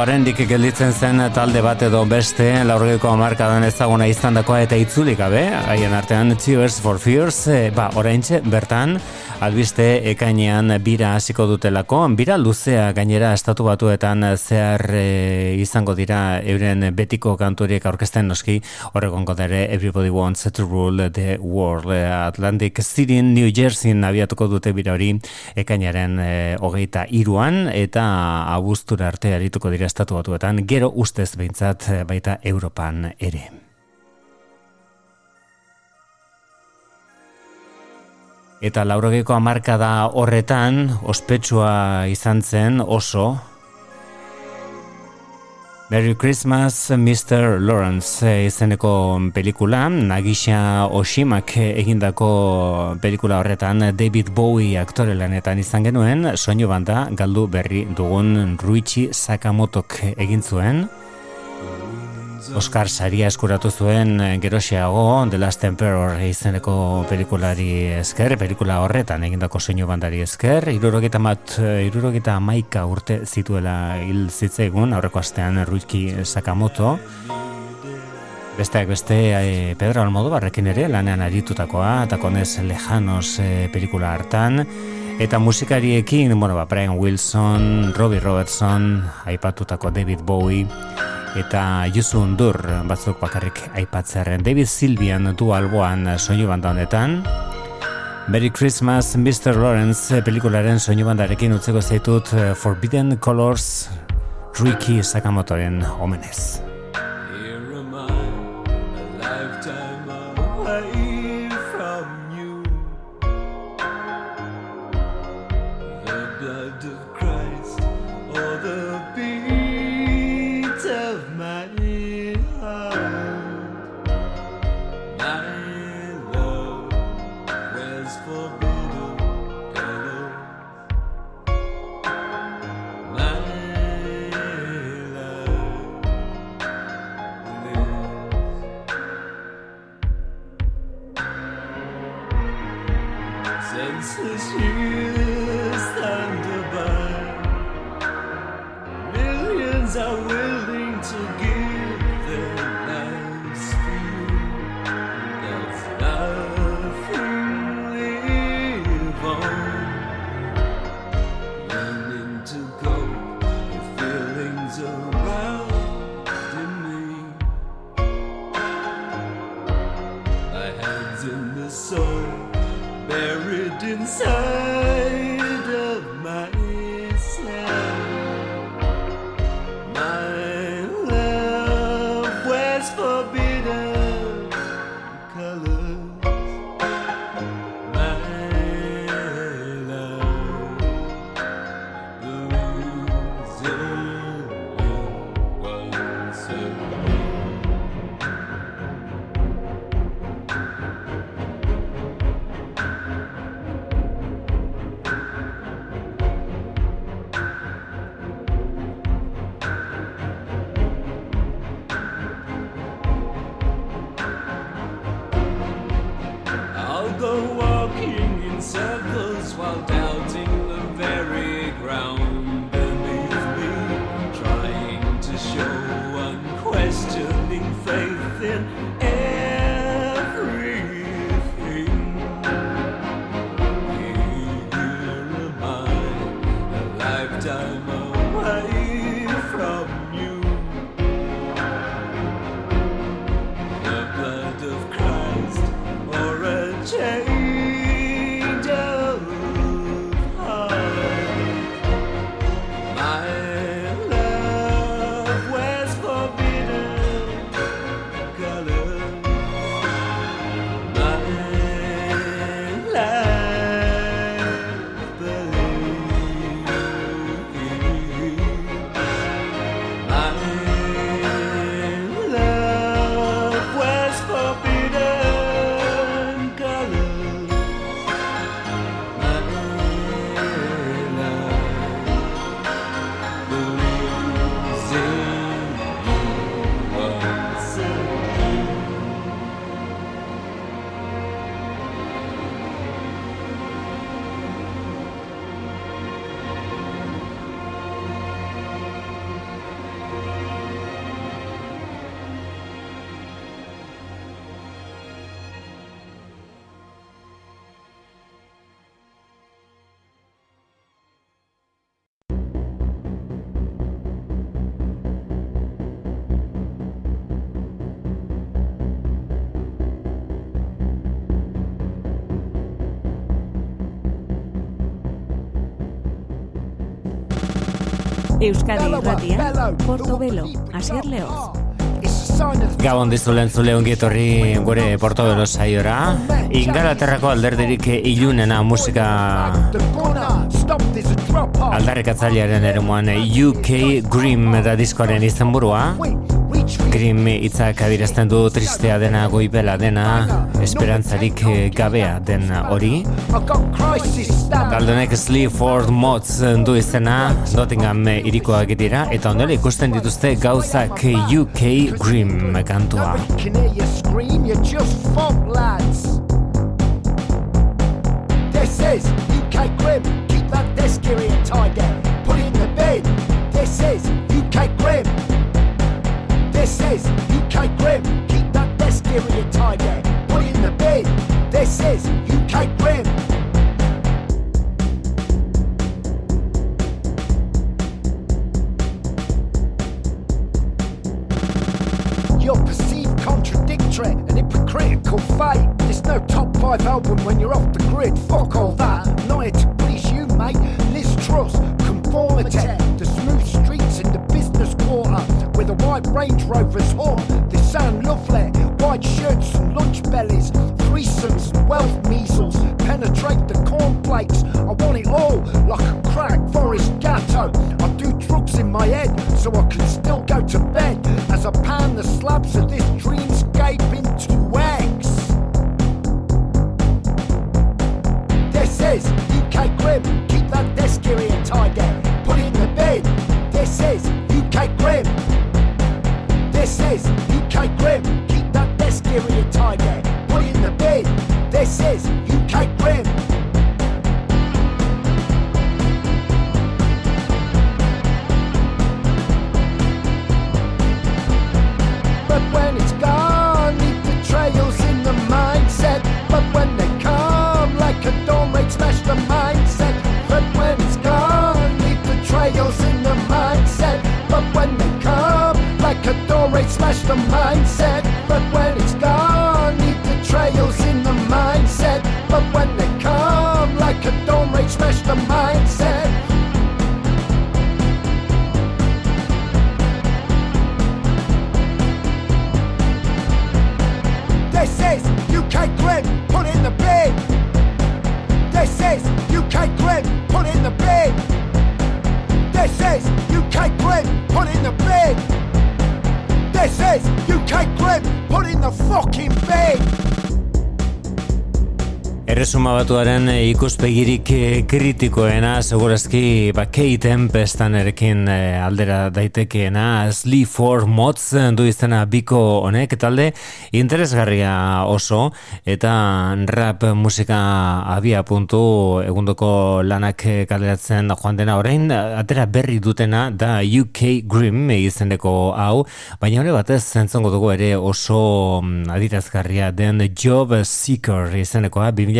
Bueno, 0.00 0.14
barendik 0.14 0.38
gelditzen 0.48 0.94
zen 0.96 1.20
talde 1.36 1.60
bat 1.60 1.82
edo 1.84 1.98
beste, 2.08 2.46
laurgeiko 2.64 3.10
amarkadan 3.10 3.66
ezaguna 3.66 4.06
izan 4.08 4.38
dakoa 4.38 4.62
eta 4.64 4.78
itzulik 4.80 5.18
gabe, 5.20 5.42
haien 5.68 5.92
artean 5.92 6.32
Tears 6.40 6.78
for 6.80 6.96
Fears, 6.96 7.42
e, 7.52 7.68
ba, 7.76 7.90
oraintxe, 8.00 8.40
bertan, 8.48 8.96
albiste 9.40 9.84
ekainean 10.10 10.68
bira 10.84 11.14
hasiko 11.16 11.46
dutelako, 11.48 12.02
bira 12.16 12.36
luzea 12.36 12.90
gainera 12.92 13.32
estatu 13.32 13.64
batuetan 13.64 14.24
zehar 14.36 14.84
e, 14.92 15.56
izango 15.60 15.94
dira 15.96 16.40
euren 16.44 16.84
betiko 16.96 17.36
kanturiek 17.40 17.86
aurkezten 17.88 18.28
noski, 18.28 18.58
horregon 18.92 19.24
dere 19.38 19.62
Everybody 19.72 20.10
Wants 20.10 20.50
to 20.52 20.66
Rule 20.66 21.10
the 21.10 21.38
World, 21.40 21.90
Atlantic 21.90 22.82
City, 22.82 23.22
New 23.22 23.50
Jersey 23.52 23.92
abiatuko 23.92 24.48
dute 24.48 24.72
bira 24.72 24.92
hori 24.92 25.14
ekainaren 25.56 26.18
e, 26.20 26.56
hogeita 26.60 27.06
iruan, 27.08 27.68
eta 27.72 28.04
abuztura 28.52 29.08
arte 29.08 29.34
arituko 29.34 29.70
dira 29.70 29.86
estatu 29.86 30.20
batuetan, 30.20 30.66
gero 30.66 30.92
ustez 30.94 31.32
behintzat 31.36 31.88
eh, 31.88 32.04
baita 32.04 32.38
Europan 32.44 33.14
ere. 33.18 33.59
Eta 38.60 38.82
laurogeko 38.84 39.32
amarkada 39.32 40.10
horretan, 40.12 40.90
ospetsua 41.08 42.04
izan 42.12 42.42
zen 42.44 42.82
oso, 42.84 43.38
Merry 45.90 46.14
Christmas, 46.14 46.90
Mr. 46.90 47.58
Lawrence 47.58 48.22
eh, 48.22 48.44
izeneko 48.46 49.18
pelikula, 49.34 49.88
Nagisha 49.88 50.86
Oshimak 50.86 51.56
egindako 51.56 52.28
pelikula 53.02 53.40
horretan 53.40 53.82
David 53.96 54.30
Bowie 54.30 54.78
aktore 54.78 55.16
lanetan 55.18 55.58
izan 55.58 55.88
genuen, 55.88 56.28
soinu 56.36 56.68
banda 56.70 57.08
galdu 57.10 57.48
berri 57.50 57.88
dugun 57.90 58.54
Ruichi 58.60 59.08
Sakamotok 59.10 59.98
egin 60.14 60.46
zuen. 60.46 60.84
Oscar 62.56 62.88
saria 62.88 63.28
eskuratu 63.28 63.70
zuen 63.70 64.20
eh, 64.20 64.38
geroxeago 64.40 65.26
The 65.30 65.38
Last 65.38 65.64
Emperor 65.64 66.20
izeneko 66.24 67.04
pelikulari 67.08 67.70
esker, 68.00 68.36
pelikula 68.40 68.80
horretan 68.80 69.24
egindako 69.28 69.60
soinu 69.60 69.86
bandari 69.86 70.22
esker, 70.24 70.70
irurogeta 70.72 71.20
mat, 71.20 71.58
eh, 71.60 71.84
irurogeta 71.86 72.38
amaika 72.40 72.86
urte 72.88 73.20
zituela 73.26 73.98
hil 74.00 74.30
zitzaigun, 74.30 74.94
aurreko 74.96 75.20
astean 75.20 75.60
Ruiki 75.66 76.24
Sakamoto, 76.24 76.96
Besteak 78.58 78.90
beste 78.90 79.16
e, 79.32 79.76
Pedro 79.78 80.02
Almodobarrekin 80.02 80.66
ere 80.68 80.88
lanean 80.90 81.22
aritutakoa 81.24 82.02
eta 82.04 82.18
konez 82.20 82.58
lejanos 82.66 83.38
e, 83.40 83.70
pelikula 83.72 84.10
hartan. 84.12 84.66
Eta 85.20 85.38
musikariekin, 85.38 86.34
bueno, 86.38 86.56
ba, 86.58 86.66
Brian 86.68 86.98
Wilson, 86.98 87.94
Robbie 87.96 88.20
Robertson, 88.20 89.04
aipatutako 89.24 89.90
David 89.96 90.26
Bowie 90.28 90.66
eta 91.38 91.86
Yusu 91.86 92.18
Undur 92.24 92.56
batzuk 92.88 93.20
bakarrik 93.20 93.62
aipatzearen 93.78 94.42
David 94.42 94.66
Silvian 94.66 95.30
du 95.36 95.52
alboan 95.54 96.08
soinu 96.18 96.48
banda 96.50 96.72
honetan 96.74 97.20
Merry 98.30 98.50
Christmas 98.50 99.16
Mr. 99.16 99.56
Lawrence 99.58 100.22
pelikularen 100.26 100.78
soinu 100.78 101.06
bandarekin 101.08 101.54
utzeko 101.56 101.82
zaitut 101.82 102.34
eh, 102.34 102.50
Forbidden 102.54 103.16
Colors 103.18 103.88
Ricky 104.60 105.02
Sakamotoren 105.02 105.82
omenez. 105.98 106.69
Euskadi 328.40 328.88
Irratia, 328.88 329.52
Portobelo, 329.84 330.48
Asier 330.72 331.04
Leoz. 331.04 331.52
Gabon 332.80 333.10
dizulen 333.12 333.50
zule 333.52 333.74
ongi 333.76 333.92
etorri 333.92 334.56
gure 334.64 334.96
Portobelo 334.96 335.44
saiora. 335.44 336.16
Ingalaterrako 336.48 337.28
alderdirik 337.34 337.84
ilunena 338.00 338.62
musika 338.64 339.04
aldarrikatzailearen 341.68 342.64
eremuan 342.72 343.12
UK 343.12 343.68
Grim 344.08 344.56
da 344.64 344.72
diskoaren 344.80 345.22
izenburua. 345.28 345.82
Grim 346.90 347.26
itzak 347.30 347.80
adirazten 347.86 348.28
du 348.28 348.40
tristea 348.50 348.98
dena 348.98 349.26
goibela 349.30 349.76
dena 349.78 350.04
esperantzarik 350.62 351.42
eh, 351.46 351.70
gabea 351.74 352.18
den 352.26 352.50
hori 352.70 353.04
Galdonek 354.72 355.16
Sleaford 355.16 355.90
Mods 355.90 356.40
du 356.66 356.74
izena 356.78 357.18
Nottingham 357.54 358.02
irikoak 358.08 358.74
dira 358.80 359.06
eta 359.14 359.30
ondela 359.30 359.54
ikusten 359.54 359.94
dituzte 359.94 360.34
gauzak 360.42 361.04
UK 361.40 361.62
Grim 361.98 362.58
kantua 362.66 363.14
Grim, 369.78 370.02
keep 370.28 370.48
that 370.50 370.76
desk 370.76 371.04
area 371.06 371.44
tidy. 371.44 371.80
Put 372.24 372.38
it 372.38 372.46
in 372.46 372.52
the 372.52 372.66
bin. 372.76 373.02
This 373.50 373.80
is 373.80 374.06
UK 374.30 374.76
Grim. 374.78 375.09
Is 376.90 377.06
UK 377.06 377.78
Grim, 377.78 378.02
keep 378.26 378.52
that 378.52 378.76
desk 378.76 379.06
area 379.06 379.48
tidy. 379.52 379.84
Put 380.26 380.42
it 380.42 380.56
in 380.56 380.62
the 380.62 380.72
bin. 380.72 381.04
This 381.48 381.78
is 381.78 382.04
UK 382.28 382.66
Grim. 382.78 383.06
You're 392.40 392.56
perceived 392.66 393.16
contradictory 393.20 394.10
and 394.10 394.32
hypocritical 394.32 395.18
fate. 395.38 395.68
There's 395.78 396.02
no 396.02 396.18
top 396.26 396.56
five 396.56 396.84
album 396.86 397.24
when 397.24 397.38
you're 397.38 397.54
off 397.54 397.72
the 397.72 397.84
grid. 397.84 398.18
Fuck 398.18 398.56
all 398.56 398.72
that. 398.72 399.06
Not 399.28 399.42
here 399.42 399.52
to 399.52 399.74
please 399.78 400.10
you, 400.10 400.26
mate. 400.26 400.56
Liz 400.92 401.14
Truss, 401.24 401.56
conformity. 401.86 402.79
White 406.00 406.30
Range 406.30 406.44
Rover's 406.44 406.92
horn. 406.92 407.48
They 407.48 407.58
sound 407.58 408.04
lovely. 408.04 408.50
White 408.84 409.04
shirts 409.04 409.54
and 409.54 409.74
lunch 409.74 410.02
bellies. 410.04 410.50
Threesomes 410.50 411.54
and 411.54 411.68
wealth 411.68 412.08
measles. 412.08 412.56
Penetrate 412.78 413.46
the 413.48 413.62
cornflakes. 413.68 414.44
I 414.54 414.72
want 414.72 414.98
it 414.98 415.06
all 415.06 415.38
like 415.66 415.80
a 415.80 416.10
crack 416.12 416.52
forest 416.52 416.98
gatto. 417.00 417.52
I 417.84 417.88
do 417.96 418.12
drugs 418.12 418.58
in 418.58 418.70
my 418.70 418.86
head 418.86 419.18
so 419.38 419.50
I 419.52 419.66
can 419.68 419.86
still 419.86 420.22
go 420.22 420.40
to 420.46 420.58
bed 420.58 421.06
as 421.30 421.46
I 421.46 421.50
pan 421.50 421.96
the 421.96 422.04
slabs 422.04 422.56
of 422.56 422.70
this 422.70 422.89
trails 462.52 462.80
in 462.84 463.02
the 463.02 463.14
mindset. 463.28 464.02
But 464.28 464.44
when 464.54 464.76
they 464.76 465.02
come, 465.02 465.56
like 465.78 466.04
a 466.06 466.14
dawn 466.26 466.52
raid, 466.52 466.68
smash 466.68 467.00
the 467.02 467.14
mindset. 467.14 468.02
But 468.28 468.42
when 468.52 468.76
it's 468.76 468.94
gone, 468.94 469.76
the 469.78 470.24
trails 470.24 470.80
in 470.86 471.02
the 471.02 471.12
mindset. 471.34 472.02
But 472.28 472.42
when 472.54 472.76
they 472.76 472.90
come, 473.00 473.76
like 473.78 474.04
a 474.04 474.26
dawn 474.26 474.52
raid, 474.52 474.70
smash 474.70 475.00
the 475.02 475.14
mindset. 475.14 475.79
Is 492.96 493.06
UK 493.30 493.70
Grim, 493.78 494.26
put 494.28 494.48
in 494.48 494.62
the 494.62 494.72
bin. 494.82 495.16
This 496.52 496.80
is 496.80 497.06
UK 497.28 497.66
Grim, 497.76 498.02
put 498.28 498.46
in 498.46 498.60
the 498.60 498.70
fucking 498.70 499.30
bin. 499.46 500.19
Erresuma 502.30 502.76
batuaren 502.76 503.24
eh, 503.26 503.48
ikuspegirik 503.50 504.28
eh, 504.30 504.58
kritikoena, 504.70 505.56
segurazki 505.66 506.52
ba, 506.54 506.68
Kate 506.70 507.00
Tempestan 507.02 507.74
erekin 507.74 508.20
eh, 508.30 508.60
aldera 508.62 509.08
daitekeena, 509.10 510.06
Sleep 510.14 510.46
for 510.46 510.86
Mods 510.86 511.24
du 511.58 511.66
izena 511.66 512.04
biko 512.06 512.38
honek, 512.68 512.94
talde 513.02 513.32
interesgarria 513.74 514.52
oso, 514.86 515.32
eta 515.66 515.90
rap 516.54 516.86
musika 516.94 517.40
abia 517.96 518.22
puntu 518.22 518.60
egundoko 519.02 519.82
lanak 519.82 520.22
kaleratzen 520.46 521.10
joan 521.16 521.42
dena. 521.42 521.58
Orain, 521.58 521.90
atera 521.90 522.46
berri 522.46 522.78
dutena 522.78 523.24
da 523.34 523.56
UK 523.58 524.20
Grim 524.30 524.70
izeneko 524.76 525.34
hau, 525.58 525.82
baina 526.22 526.44
hori 526.44 526.54
batez 526.54 526.78
zentzongo 526.84 527.34
dugu 527.34 527.50
ere 527.56 527.74
oso 527.74 528.22
mm, 528.62 528.86
adirazgarria 528.94 529.74
den 529.74 530.06
Job 530.14 530.54
Seeker 530.62 531.34
izenekoa, 531.42 531.90
2000 531.90 532.19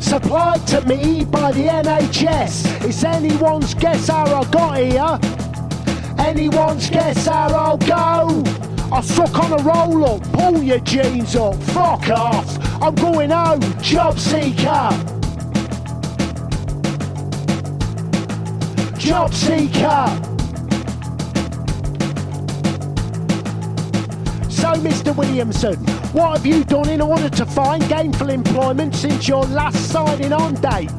supplied 0.00 0.66
to 0.68 0.80
me 0.86 1.24
by 1.24 1.52
the 1.52 1.64
NHS. 1.64 2.84
It's 2.84 3.04
anyone's 3.04 3.74
guess 3.74 4.08
how 4.08 4.24
I 4.24 4.50
got 4.50 4.78
here. 4.78 6.26
Anyone's 6.26 6.90
guess 6.90 7.26
how 7.26 7.48
I'll 7.54 7.78
go. 7.78 8.42
I 8.92 9.00
suck 9.00 9.38
on 9.38 9.52
a 9.52 9.62
roll 9.62 10.04
up, 10.04 10.22
pull 10.32 10.62
your 10.62 10.78
jeans 10.80 11.34
up, 11.34 11.54
fuck 11.56 12.08
off. 12.08 12.82
I'm 12.82 12.94
going 12.94 13.30
home, 13.30 13.60
job 13.82 14.18
seeker. 14.18 14.90
Job 18.96 19.34
seeker. 19.34 20.06
So, 24.48 24.72
Mr. 24.82 25.14
Williamson, 25.16 25.95
what 26.16 26.38
have 26.38 26.46
you 26.46 26.64
done 26.64 26.88
in 26.88 27.02
order 27.02 27.28
to 27.28 27.44
find 27.44 27.86
gainful 27.90 28.30
employment 28.30 28.94
since 28.94 29.28
your 29.28 29.44
last 29.44 29.90
signing 29.90 30.32
on 30.32 30.54
date? 30.54 30.90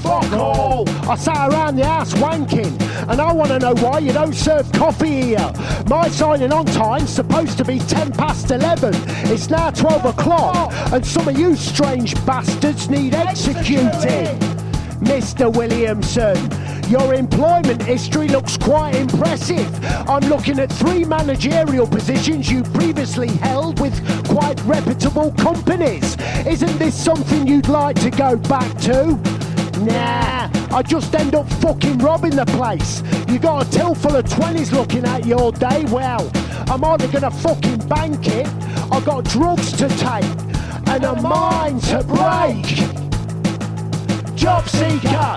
Fuck 0.00 0.32
all! 0.32 0.88
I 1.10 1.16
sat 1.16 1.50
around 1.50 1.74
the 1.74 1.84
house 1.84 2.14
wanking, 2.14 2.80
and 3.10 3.20
I 3.20 3.32
want 3.32 3.50
to 3.50 3.58
know 3.58 3.74
why 3.82 3.98
you 3.98 4.12
don't 4.12 4.32
serve 4.32 4.70
coffee 4.70 5.22
here. 5.22 5.52
My 5.88 6.08
signing 6.08 6.52
on 6.52 6.66
time's 6.66 7.10
supposed 7.10 7.58
to 7.58 7.64
be 7.64 7.80
10 7.80 8.12
past 8.12 8.52
11. 8.52 8.94
It's 9.32 9.50
now 9.50 9.70
12 9.70 10.04
o'clock, 10.04 10.72
and 10.92 11.04
some 11.04 11.26
of 11.26 11.36
you 11.36 11.56
strange 11.56 12.14
bastards 12.24 12.88
need 12.88 13.14
executing. 13.14 14.38
Mr. 15.00 15.52
Williamson, 15.52 16.36
Your 16.90 17.14
employment 17.14 17.80
history 17.80 18.26
looks 18.26 18.56
quite 18.56 18.96
impressive. 18.96 19.68
I'm 20.08 20.28
looking 20.28 20.58
at 20.58 20.72
three 20.72 21.04
managerial 21.04 21.86
positions 21.86 22.50
you 22.50 22.64
previously 22.64 23.28
held 23.28 23.78
with 23.78 23.94
quite 24.26 24.60
reputable 24.64 25.30
companies. 25.34 26.16
Isn't 26.44 26.76
this 26.80 27.00
something 27.00 27.46
you'd 27.46 27.68
like 27.68 27.94
to 28.00 28.10
go 28.10 28.34
back 28.36 28.76
to? 28.78 29.12
Nah, 29.82 30.50
I 30.76 30.82
just 30.84 31.14
end 31.14 31.36
up 31.36 31.48
fucking 31.62 31.98
robbing 31.98 32.34
the 32.34 32.46
place. 32.46 33.04
You 33.28 33.38
got 33.38 33.68
a 33.68 33.70
till 33.70 33.94
full 33.94 34.16
of 34.16 34.24
20s 34.24 34.72
looking 34.72 35.04
at 35.04 35.24
you 35.24 35.34
all 35.34 35.52
day. 35.52 35.84
Well, 35.92 36.28
I'm 36.66 36.82
either 36.82 37.06
gonna 37.06 37.30
fucking 37.30 37.86
bank 37.86 38.26
it, 38.26 38.48
I 38.90 39.00
got 39.04 39.26
drugs 39.26 39.70
to 39.74 39.88
take, 39.90 40.24
and 40.88 41.04
a 41.04 41.22
mind 41.22 41.84
to 41.84 42.02
break. 42.02 42.66
Job 44.34 44.68
seeker, 44.68 45.36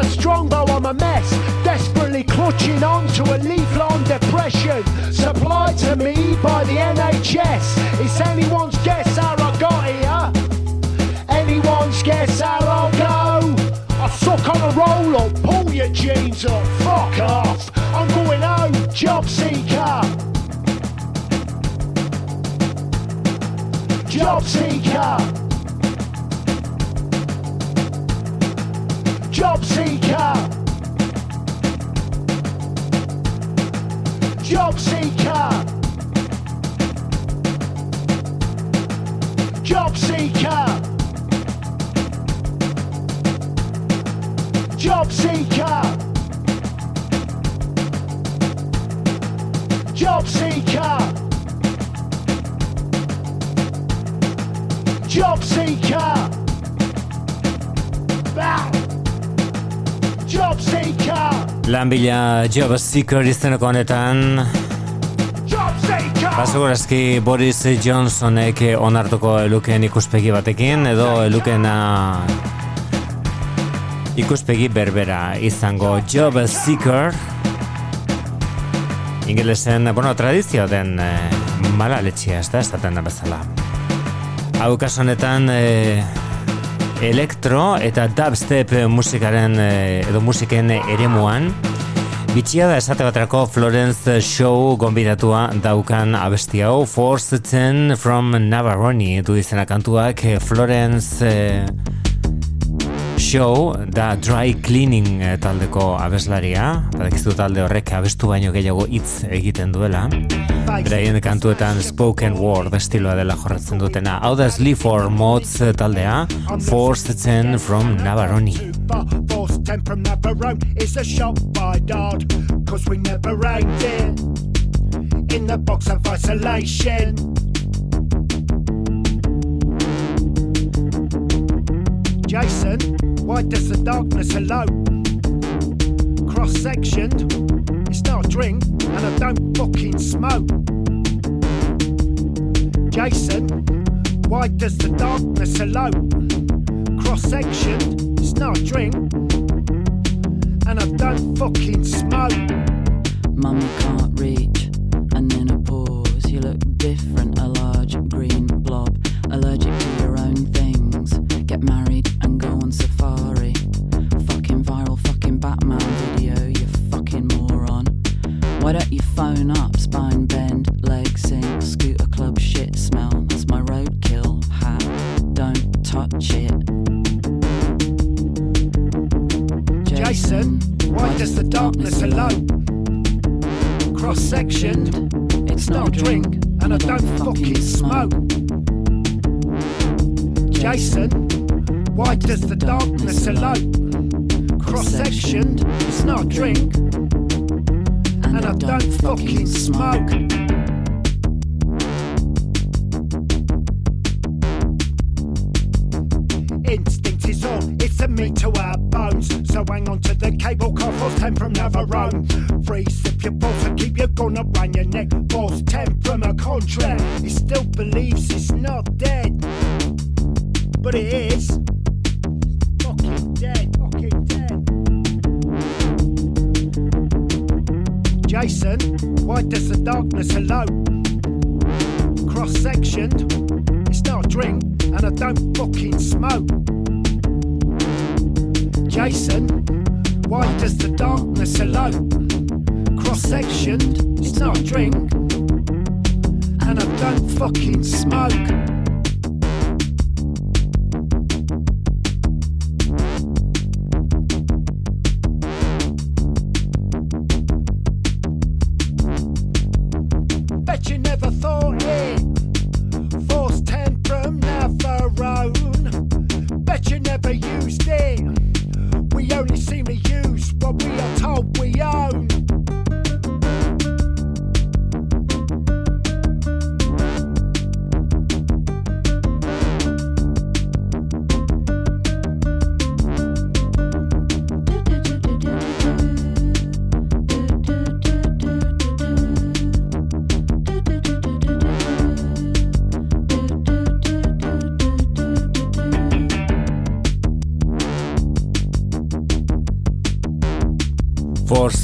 a 0.00 0.04
strongbow, 0.04 0.64
I'm 0.66 0.86
a 0.86 0.94
mess. 0.94 1.30
Desperately 1.64 2.24
clutching 2.24 2.82
on 2.82 3.06
to 3.08 3.22
a 3.34 3.38
leaf-long 3.38 4.02
depression. 4.04 4.82
Supplied 5.12 5.76
to 5.78 5.96
me 5.96 6.36
by 6.42 6.64
the 6.64 6.76
NHS. 6.76 8.00
It's 8.00 8.20
anyone's 8.20 8.78
guess 8.78 9.16
how 9.16 9.34
I 9.34 9.58
got 9.58 9.84
here. 9.86 10.32
Anyone's 11.28 12.02
guess 12.02 12.40
how 12.40 12.58
I'll 12.60 12.92
go. 12.92 13.54
I 13.90 14.08
suck 14.08 14.48
on 14.48 14.60
a 14.60 14.72
roll 14.74 15.16
up, 15.16 15.42
pull 15.42 15.72
your 15.72 15.88
jeans 15.88 16.44
up, 16.44 16.66
fuck 16.84 17.18
off. 17.20 17.70
I'm 17.76 18.08
going 18.08 18.42
home, 18.42 18.92
job 18.92 19.28
seeker. 19.28 20.00
Job 24.08 24.42
seeker. 24.42 25.49
Job 29.40 29.64
seeker. 29.64 30.34
Job 34.42 34.78
seeker. 34.78 35.64
Job 39.62 39.96
seeker. 39.96 40.66
Job 44.76 45.10
seeker. 45.10 45.82
Job 49.94 50.26
seeker. 50.26 50.98
Job 55.08 55.42
seeker. 55.42 56.28
Bow. 58.34 58.79
Job 60.50 60.60
seeker. 60.60 61.70
Lan 61.70 61.86
bila 61.86 62.46
Job 62.50 62.72
Seeker 62.74 63.22
izeneko 63.22 63.68
honetan. 63.68 64.40
Basegorazki 66.34 67.20
Boris 67.22 67.60
Johnsonek 67.84 68.58
onartuko 68.74 69.36
eluken 69.44 69.86
ikuspegi 69.86 70.32
batekin 70.34 70.88
edo 70.90 71.22
elukena 71.22 71.74
ikuspegi 74.18 74.66
berbera 74.74 75.36
izango 75.38 76.00
Job 76.10 76.40
Seeker 76.50 77.14
ingelesen, 79.30 79.86
bueno, 79.94 80.16
tradizio 80.18 80.66
den 80.66 80.98
eh, 80.98 81.30
mala 81.78 82.02
letxia, 82.02 82.40
ez 82.40 82.50
da, 82.50 82.58
esaten 82.58 82.98
da 82.98 83.06
bezala. 83.06 83.38
Hau 84.58 84.74
kasu 84.82 85.04
honetan 85.04 85.46
eh, 85.54 86.19
elektro 87.02 87.76
eta 87.80 88.04
dubstep 88.12 88.72
musikaren 88.92 89.56
eh, 89.60 90.00
edo 90.08 90.20
musiken 90.20 90.70
eremuan. 90.70 91.48
Bitxia 92.30 92.68
da 92.70 92.76
esate 92.78 93.02
baterako 93.02 93.46
Florence 93.50 94.20
Show 94.22 94.76
gonbidatua 94.78 95.48
daukan 95.64 96.14
abesti 96.14 96.62
hau. 96.62 96.84
Forced 96.86 97.50
from 97.98 98.36
Navaroni 98.48 99.22
du 99.22 99.34
izena 99.36 99.66
kantuak. 99.66 100.22
Florence 100.44 101.26
eh, 101.26 101.99
Show 103.20 103.76
da 103.92 104.16
dry 104.16 104.54
cleaning 104.64 105.20
eh, 105.22 105.36
taldeko 105.38 105.92
abeslaria 106.00 106.64
badakizu 106.94 107.34
talde 107.38 107.62
horrek 107.62 107.92
abestu 107.98 108.30
baino 108.32 108.50
gehiago 108.54 108.86
hitz 108.90 109.26
egiten 109.28 109.74
duela 109.76 110.06
Beraien 110.70 111.20
kantuetan 111.22 111.82
spoken 111.84 112.38
word 112.40 112.74
estiloa 112.80 113.14
dela 113.20 113.36
jorratzen 113.38 113.78
dutena 113.78 114.18
Hau 114.24 114.34
da 114.40 114.48
Sleaford 114.50 115.12
Mods 115.12 115.60
eh, 115.60 115.72
taldea 115.76 116.24
Forced 116.70 117.22
Ten 117.22 117.58
from 117.58 117.96
Navaroni 118.00 118.56
from 119.86 120.02
Navarone 120.02 120.82
is 120.82 120.96
a 120.96 121.04
shot 121.04 121.38
by 121.52 121.78
Dodd. 121.78 122.26
Cause 122.66 122.88
we 122.88 122.98
never 122.98 123.38
aimed 123.46 123.82
it 123.82 125.34
in 125.34 125.46
the 125.46 125.58
box 125.58 125.88
of 125.88 126.04
isolation. 126.06 127.14
Jason, 132.26 132.78
why 133.30 133.42
does 133.42 133.68
the 133.68 133.76
darkness 133.76 134.34
alone? 134.34 134.82
Cross 136.26 136.54
sectioned, 136.54 137.32
it's 137.88 138.02
not 138.02 138.26
a 138.26 138.28
drink, 138.28 138.64
and 138.64 139.06
I 139.06 139.18
don't 139.18 139.56
fucking 139.56 140.00
smoke. 140.00 140.48
Jason, 142.90 143.46
why 144.28 144.48
does 144.48 144.76
the 144.78 144.92
darkness 144.98 145.60
alone? 145.60 146.10
Cross 147.02 147.22
sectioned, 147.22 148.18
it's 148.18 148.34
not 148.34 148.58
a 148.58 148.64
drink, 148.64 148.94
and 150.66 150.80
I 150.80 150.86
don't 150.96 151.38
fucking 151.38 151.84
smoke. 151.84 152.50
Mum 153.36 153.60
can't 153.78 154.18
reach, 154.18 154.70
and 155.14 155.32
in 155.34 155.52
a 155.52 155.58
pause, 155.60 156.28
you 156.28 156.40
look 156.40 156.58
different. 156.78 157.38
A 157.38 157.46
large 157.46 157.94
green 158.08 158.49
touch 176.10 176.34
it. 176.34 176.50
Jason, 179.84 180.60
why 180.92 181.16
does 181.18 181.36
the 181.36 181.44
darkness 181.44 182.02
alone? 182.02 182.46
Cross 183.94 184.20
sectioned, 184.20 185.12
it's 185.50 185.68
not 185.68 185.88
a 185.88 185.90
drink, 185.90 186.26
and 186.62 186.74
I 186.74 186.78
don't 186.78 187.18
fucking 187.18 187.60
smoke. 187.60 188.12
Jason, 190.50 191.10
why 191.94 192.16
does 192.16 192.40
the 192.40 192.56
darkness 192.56 193.26
alone? 193.26 194.58
Cross 194.58 194.88
sectioned, 194.88 195.64
it's 195.82 196.04
not 196.04 196.24
a 196.24 196.28
drink, 196.28 196.74
and 198.24 198.44
I 198.44 198.52
don't 198.54 198.92
fucking 199.00 199.46
smoke. 199.46 200.39
It's 208.02 208.20
meat 208.20 208.36
to 208.36 208.50
our 208.60 208.76
bones. 208.76 209.28
So 209.52 209.64
hang 209.68 209.88
on 209.88 210.00
to 210.00 210.14
the 210.14 210.32
cable 210.36 210.72
car, 210.72 210.92
force 210.92 211.18
10 211.18 211.36
from 211.36 211.52
Navarone. 211.52 212.66
Free 212.66 212.84
sip 212.84 213.22
your 213.22 213.32
balls 213.32 213.64
and 213.64 213.78
keep 213.78 213.98
your 213.98 214.08
gun 214.08 214.38
up 214.38 214.46
around 214.56 214.76
your 214.76 214.86
neck. 214.86 215.08
Force 215.30 215.62
10 215.62 216.00
from 216.02 216.22
a 216.22 216.34
contract. 216.34 216.99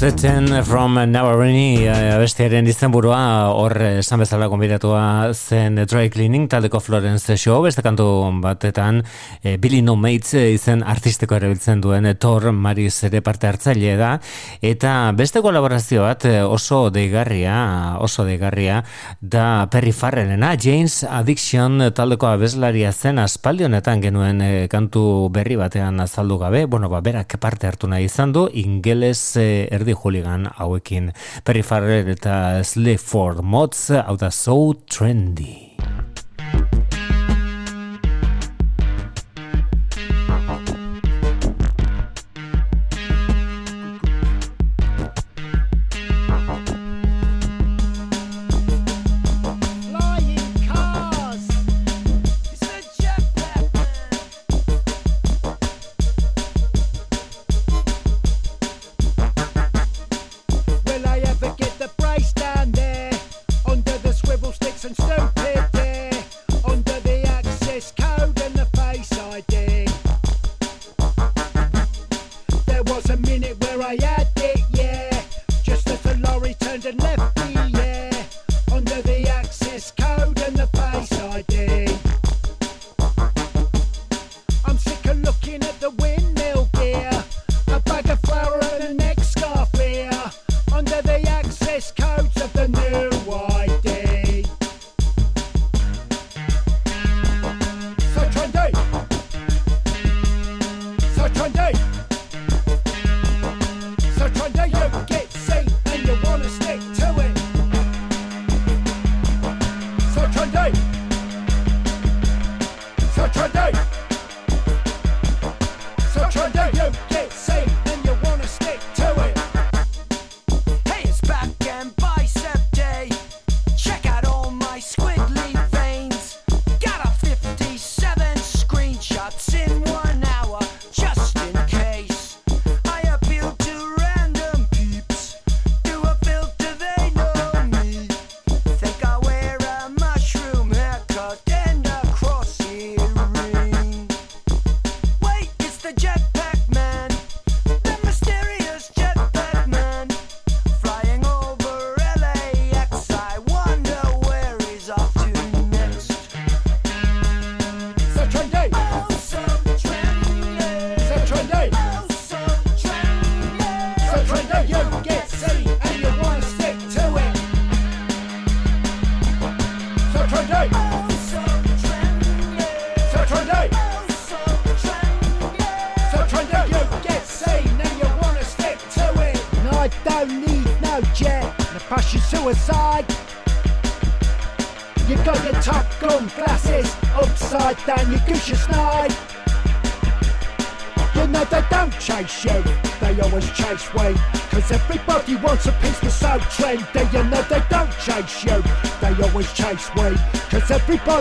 Forsetzen 0.07 0.63
from 0.63 0.95
Navarrini 1.11 1.83
eh, 1.83 2.13
abestiaren 2.15 2.69
izenburua 2.71 3.17
hor 3.51 3.73
esan 3.99 4.21
bezala 4.23 4.47
konbidatua 4.47 5.33
zen 5.33 5.81
Dry 5.83 6.07
Cleaning 6.07 6.45
taldeko 6.47 6.79
Florence 6.79 7.35
Show 7.35 7.57
beste 7.65 7.83
kantu 7.83 8.05
batetan 8.39 9.01
e, 9.47 9.57
Billy 9.57 9.81
No 9.81 9.95
Mates 9.95 10.33
izen 10.35 10.83
artistiko 10.83 11.37
erabiltzen 11.37 11.81
duen 11.83 12.07
Thor 12.19 12.51
Maris 12.51 12.95
ere 13.07 13.21
parte 13.25 13.47
hartzaile 13.49 13.95
da. 13.99 14.11
Eta 14.61 15.11
beste 15.17 15.41
kolaborazio 15.45 16.03
bat 16.05 16.25
oso 16.47 16.87
deigarria 16.93 17.97
oso 18.03 18.25
deigarria 18.27 18.81
da 19.21 19.67
Perry 19.71 19.93
Farrelena 19.95 20.53
James 20.59 21.03
Addiction 21.03 21.89
taldeko 21.95 22.29
abeslaria 22.31 22.91
zen 22.91 23.21
aspaldi 23.23 23.67
honetan 23.67 24.03
genuen 24.03 24.41
e, 24.41 24.51
kantu 24.71 25.29
berri 25.33 25.59
batean 25.59 26.01
azaldu 26.03 26.39
gabe. 26.43 26.65
Bueno 26.65 26.89
ba 26.89 27.01
berak 27.01 27.37
parte 27.39 27.67
hartu 27.67 27.87
nahi 27.87 28.07
izan 28.09 28.33
du 28.35 28.47
ingeles 28.53 29.21
e, 29.37 29.67
erdi 29.71 29.95
juligan 29.95 30.49
hauekin. 30.57 31.13
Perry 31.43 31.63
Farrell 31.63 32.11
eta 32.17 32.63
Sleaford 32.63 33.43
Mods 33.43 33.89
hau 34.03 34.17
da 34.17 34.31
so 34.31 34.57
trendy 34.87 35.66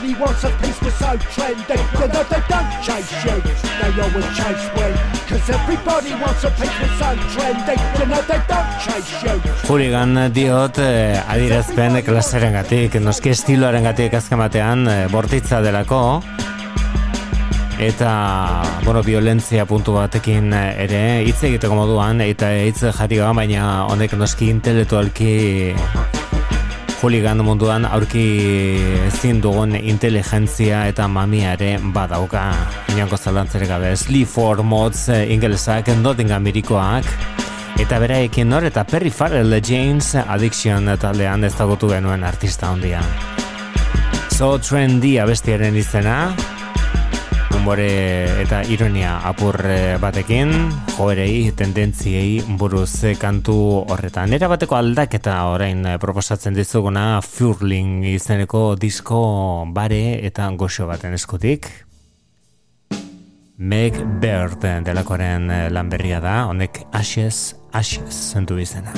Everybody 0.06 0.24
wants 0.24 0.44
a 0.44 0.50
piece, 0.62 0.80
we're 0.82 0.90
so 0.92 1.18
trendy. 1.34 1.78
You 1.98 2.06
know 2.06 2.22
they 2.30 2.42
don't 2.48 2.70
chase 2.80 3.10
you, 3.26 3.42
they 3.42 3.90
always 4.02 4.28
chase 4.38 4.66
me. 4.76 4.86
Cause 5.26 5.50
everybody 5.50 6.12
wants 6.22 6.44
a 6.44 6.50
piece, 6.50 6.76
we're 6.80 6.94
so 6.94 7.10
trendy. 7.34 7.74
You 7.98 8.06
know 8.06 8.22
they 8.22 8.40
don't 8.46 8.70
chase 8.78 9.10
you. 9.24 9.34
Hooligan 9.66 10.14
diot 10.32 10.78
eh, 10.78 11.18
adirazpen 11.26 11.98
klaseren 12.06 12.54
gatik, 12.54 13.00
noski 13.02 13.34
estiloaren 13.34 13.82
gatik 13.82 14.14
azken 14.14 14.38
batean, 14.38 14.86
eh, 14.86 15.08
bortitza 15.10 15.58
delako. 15.60 16.22
Eta, 17.82 18.62
bueno, 18.84 19.02
violentzia 19.02 19.66
puntu 19.66 19.98
batekin 19.98 20.54
ere, 20.54 21.02
hitz 21.26 21.42
egiteko 21.50 21.74
moduan, 21.74 22.22
eta 22.22 22.54
hitz 22.54 22.86
jarri 22.94 23.18
baina 23.18 23.88
honek 23.90 24.14
noski 24.14 24.54
intelektualki 24.54 25.74
Hooligan 26.96 27.42
munduan 27.44 27.84
aurki 27.84 28.22
ezin 29.04 29.42
dugun 29.44 29.74
inteligentzia 29.76 30.86
eta 30.88 31.04
mamiare 31.12 31.74
badauka. 31.92 32.46
Inanko 32.94 33.18
zalantzere 33.20 33.68
gabe, 33.68 33.90
Sleaford 34.00 34.64
Mods 34.64 35.02
eh, 35.12 35.26
ingelesak 35.34 35.92
Nottingham 36.00 36.46
mirikoak. 36.48 37.04
Eta 37.76 38.00
beraekin 38.00 38.48
nor 38.48 38.64
eta 38.64 38.86
Perry 38.88 39.12
Farrell 39.12 39.60
James 39.60 40.14
Addiction 40.24 40.88
taldean 40.96 41.44
ez 41.44 41.52
dagotu 41.58 41.92
genuen 41.92 42.24
artista 42.24 42.72
hondia. 42.72 43.04
So 44.32 44.54
trendy 44.56 45.18
abestiaren 45.20 45.76
izena, 45.76 46.32
humore 47.66 48.44
eta 48.44 48.60
ironia 48.70 49.16
apur 49.26 49.56
eh, 49.66 49.96
batekin, 49.98 50.52
joerei, 50.94 51.50
tendentziei 51.50 52.38
buruz 52.60 53.02
eh, 53.02 53.16
kantu 53.18 53.56
horretan. 53.90 54.30
Era 54.38 54.46
bateko 54.46 54.78
aldaketa 54.78 55.34
orain 55.50 55.82
eh, 55.82 55.96
proposatzen 55.98 56.54
dizuguna 56.54 57.18
Furling 57.26 58.06
izeneko 58.12 58.76
disko 58.78 59.18
bare 59.74 60.20
eta 60.30 60.46
goxo 60.54 60.86
baten 60.86 61.18
eskutik. 61.18 61.66
Meg 63.58 63.98
Bird 64.22 64.62
delakoren 64.86 65.50
lanberria 65.74 66.22
da, 66.22 66.44
honek 66.46 66.84
Ashes, 66.94 67.56
Ashes 67.74 68.28
zentu 68.30 68.62
izena. 68.62 68.94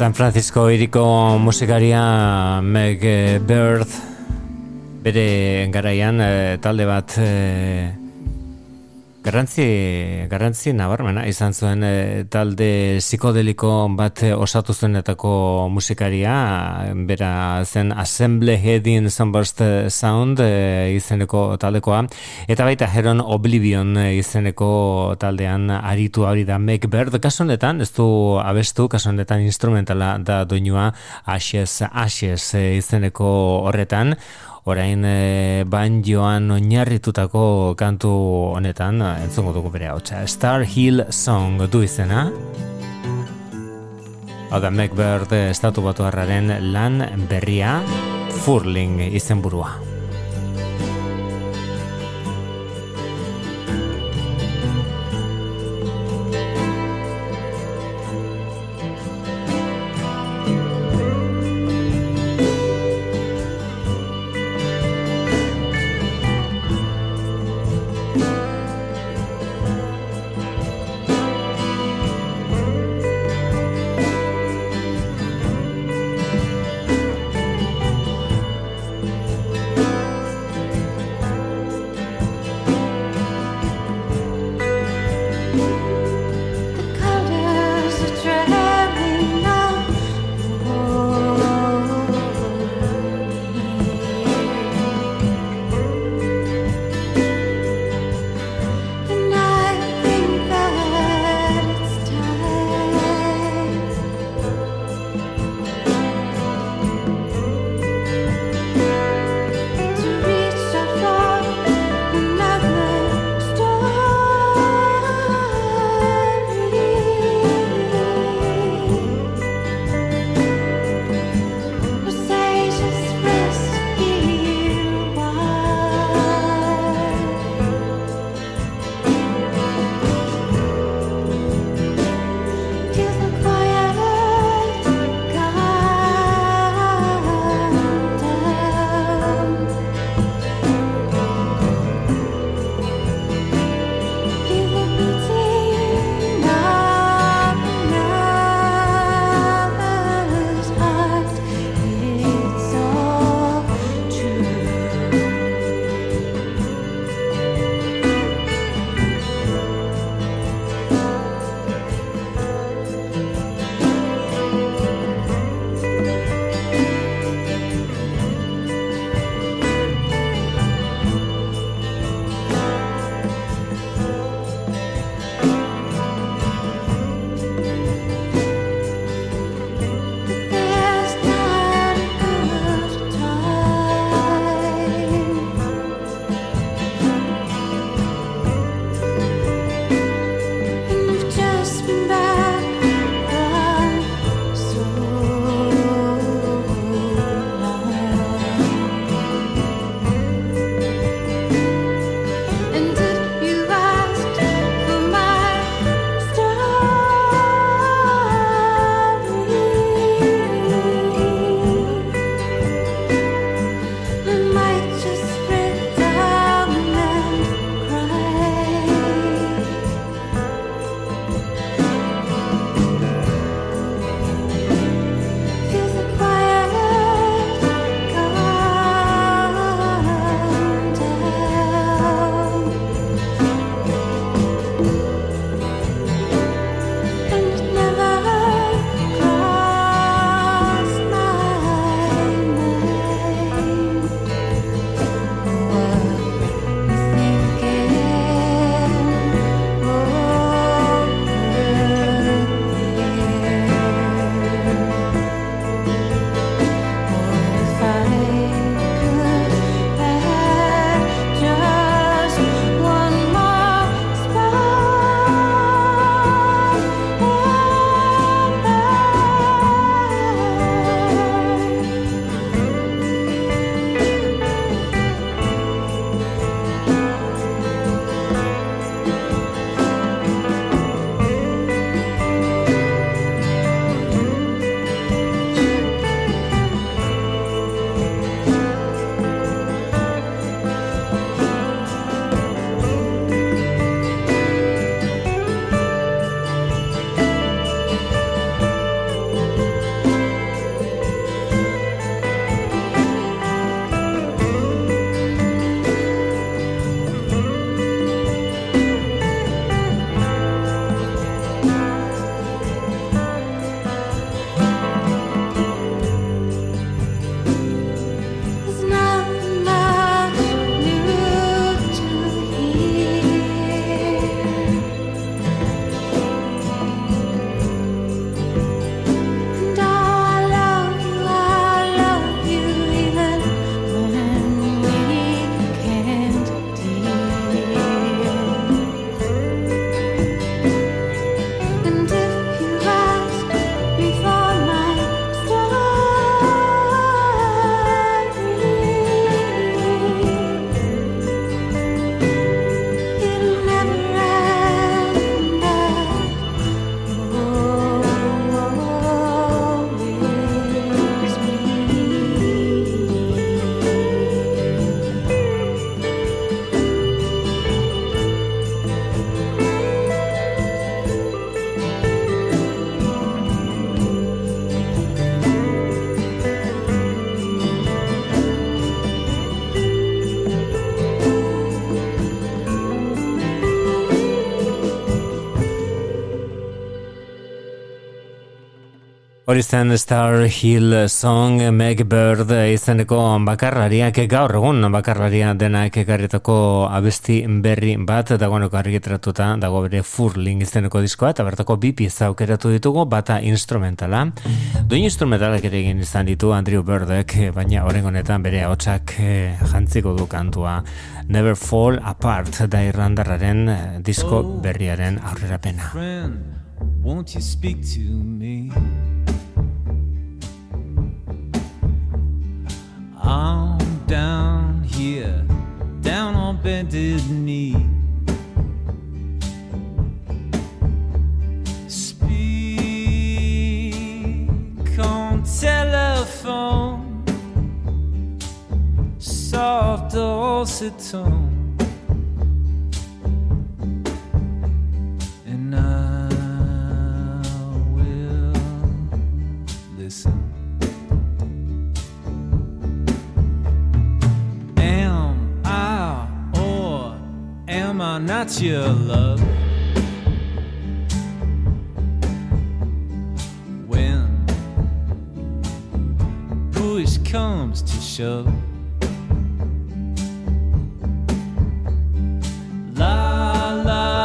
San 0.00 0.14
Francisco 0.14 0.62
iriko 0.72 1.02
musikaria 1.36 2.62
Meg 2.64 3.02
Bird 3.44 3.90
bere 5.04 5.68
garaian 5.68 6.22
eh, 6.24 6.56
talde 6.56 6.86
bat 6.88 7.18
eh, 7.20 7.89
Garrantzi, 9.40 10.26
garrantzi 10.28 10.72
nabarmena 10.76 11.22
izan 11.24 11.54
zuen 11.56 11.80
e, 11.80 12.24
talde 12.28 12.98
psikodeliko 13.00 13.70
bat 13.96 14.20
osatu 14.36 14.74
zuenetako 14.74 15.30
musikaria, 15.72 16.34
bera 17.08 17.30
zen 17.64 17.94
Assemble 17.96 18.58
Heading 18.60 19.08
Sunburst 19.08 19.62
Sound 19.88 20.42
e, 20.44 20.92
izeneko 20.92 21.56
taldekoa, 21.56 22.02
eta 22.52 22.66
baita 22.68 22.90
Heron 22.92 23.24
Oblivion 23.24 23.96
izeneko 24.10 25.16
taldean 25.16 25.70
aritu 25.78 26.28
hori 26.28 26.44
da 26.44 26.60
Make 26.60 26.92
Bird, 26.92 27.16
kasunetan, 27.16 27.80
ez 27.80 27.88
du 27.96 28.10
abestu, 28.44 28.90
kasunetan 28.92 29.40
instrumentala 29.48 30.18
da 30.20 30.42
doinua 30.44 30.90
Ashes 31.24 31.80
Ashes 31.88 32.52
izeneko 32.60 33.32
horretan, 33.70 34.18
orain 34.68 35.04
e, 35.04 35.64
banjoan 35.64 36.50
oinarritutako 36.56 37.74
kantu 37.80 38.10
honetan 38.56 39.00
entzungo 39.02 39.54
dugu 39.56 39.70
bere 39.70 39.88
hautsa 39.92 40.26
Star 40.26 40.64
Hill 40.64 41.06
Song 41.10 41.62
du 41.70 41.82
izena 41.86 42.28
Hau 44.50 44.58
da 44.58 44.70
Macbird 44.74 45.30
estatu 45.32 45.82
batu 45.82 46.02
lan 46.02 46.98
berria 47.30 47.80
Furling 48.42 48.98
izenburua. 49.14 49.99
Hori 389.50 389.62
zen 389.62 389.98
Star 389.98 390.44
Hill 390.46 391.08
Song 391.08 391.58
Meg 391.74 392.04
Bird 392.06 392.52
izeneko 392.70 393.16
bakarlariak 393.42 394.20
gaur 394.30 394.52
egun 394.54 394.86
bakarlaria 394.94 395.48
denak 395.58 395.96
ekarritako 396.04 396.86
abesti 396.86 397.40
berri 397.64 397.96
bat 397.98 398.30
dagoeneko 398.38 398.78
argitratuta 398.78 399.48
dago 399.58 399.80
bere 399.88 400.04
Furling 400.06 400.62
izeneko 400.62 401.02
diskoa 401.02 401.32
eta 401.34 401.42
bertako 401.48 401.76
bi 401.82 401.90
pieza 401.98 402.28
aukeratu 402.28 402.70
ditugu 402.70 403.08
bata 403.10 403.40
instrumentala. 403.42 404.22
Duin 404.86 405.08
instrumentalak 405.08 405.66
ere 405.66 405.80
egin 405.80 406.04
izan 406.06 406.30
ditu 406.30 406.52
Andrew 406.54 406.86
Birdek 406.86 407.34
baina 407.56 407.82
honetan 407.82 408.46
bere 408.46 408.62
hotsak 408.68 409.16
eh, 409.18 409.58
jantziko 409.72 410.14
du 410.14 410.28
kantua 410.30 410.76
Never 411.26 411.56
Fall 411.56 411.98
Apart 412.04 412.68
da 412.70 412.84
irrandarraren 412.86 413.68
eh, 413.68 413.82
disko 413.98 414.44
berriaren 414.62 415.18
aurrerapena. 415.18 415.90
Won't 417.02 417.34
you 417.34 417.40
speak 417.40 417.82
to 417.96 418.00
me? 418.22 418.70
I'm 423.22 423.78
down 424.06 424.82
here, 424.82 425.44
down 426.00 426.34
on 426.34 426.62
bended 426.62 427.28
knee. 427.30 427.86
Speak 431.88 432.88
on 434.98 435.42
telephone, 435.42 437.24
soft 439.18 440.14
dulcet 440.14 440.98
tone. 440.98 441.49
Am 458.00 458.22
I 458.22 458.26
not 458.26 458.60
your 458.62 458.88
love? 458.88 459.40
When 463.88 464.46
push 466.72 467.18
comes 467.30 467.82
to 467.82 468.00
shove. 468.00 468.52
La 472.94 473.72
la 473.84 474.20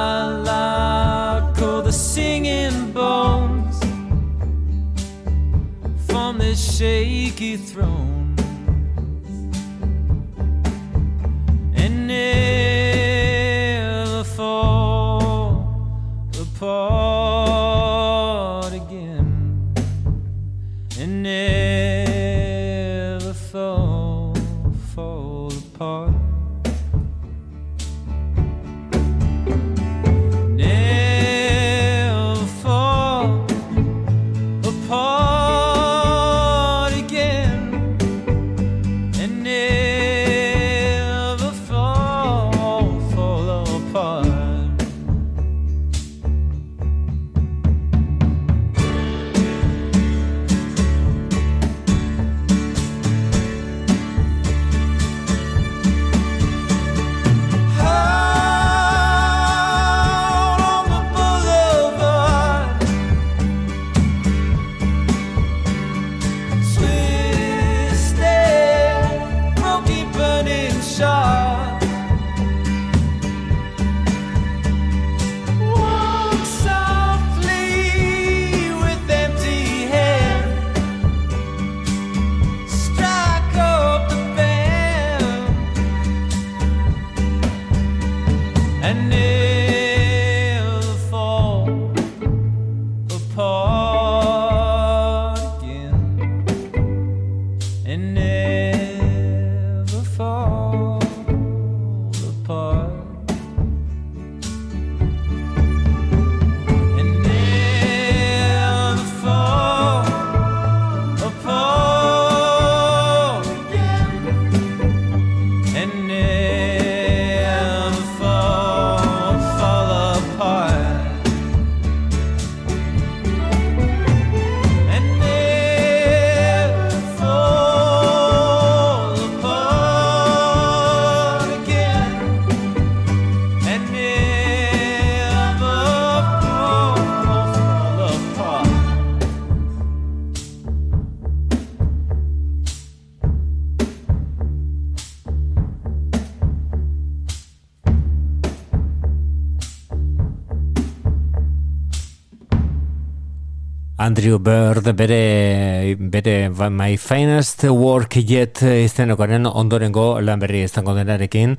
Andrew 154.05 154.37
Bird 154.37 154.85
bere, 154.93 155.95
bere 155.97 156.49
My 156.69 156.95
Finest 156.95 157.63
Work 157.63 158.17
Yet 158.21 158.61
izenokaren 158.61 159.47
ondorengo 159.49 160.19
lan 160.21 160.43
berri 160.43 160.61
izango 160.61 160.93
denarekin. 160.93 161.55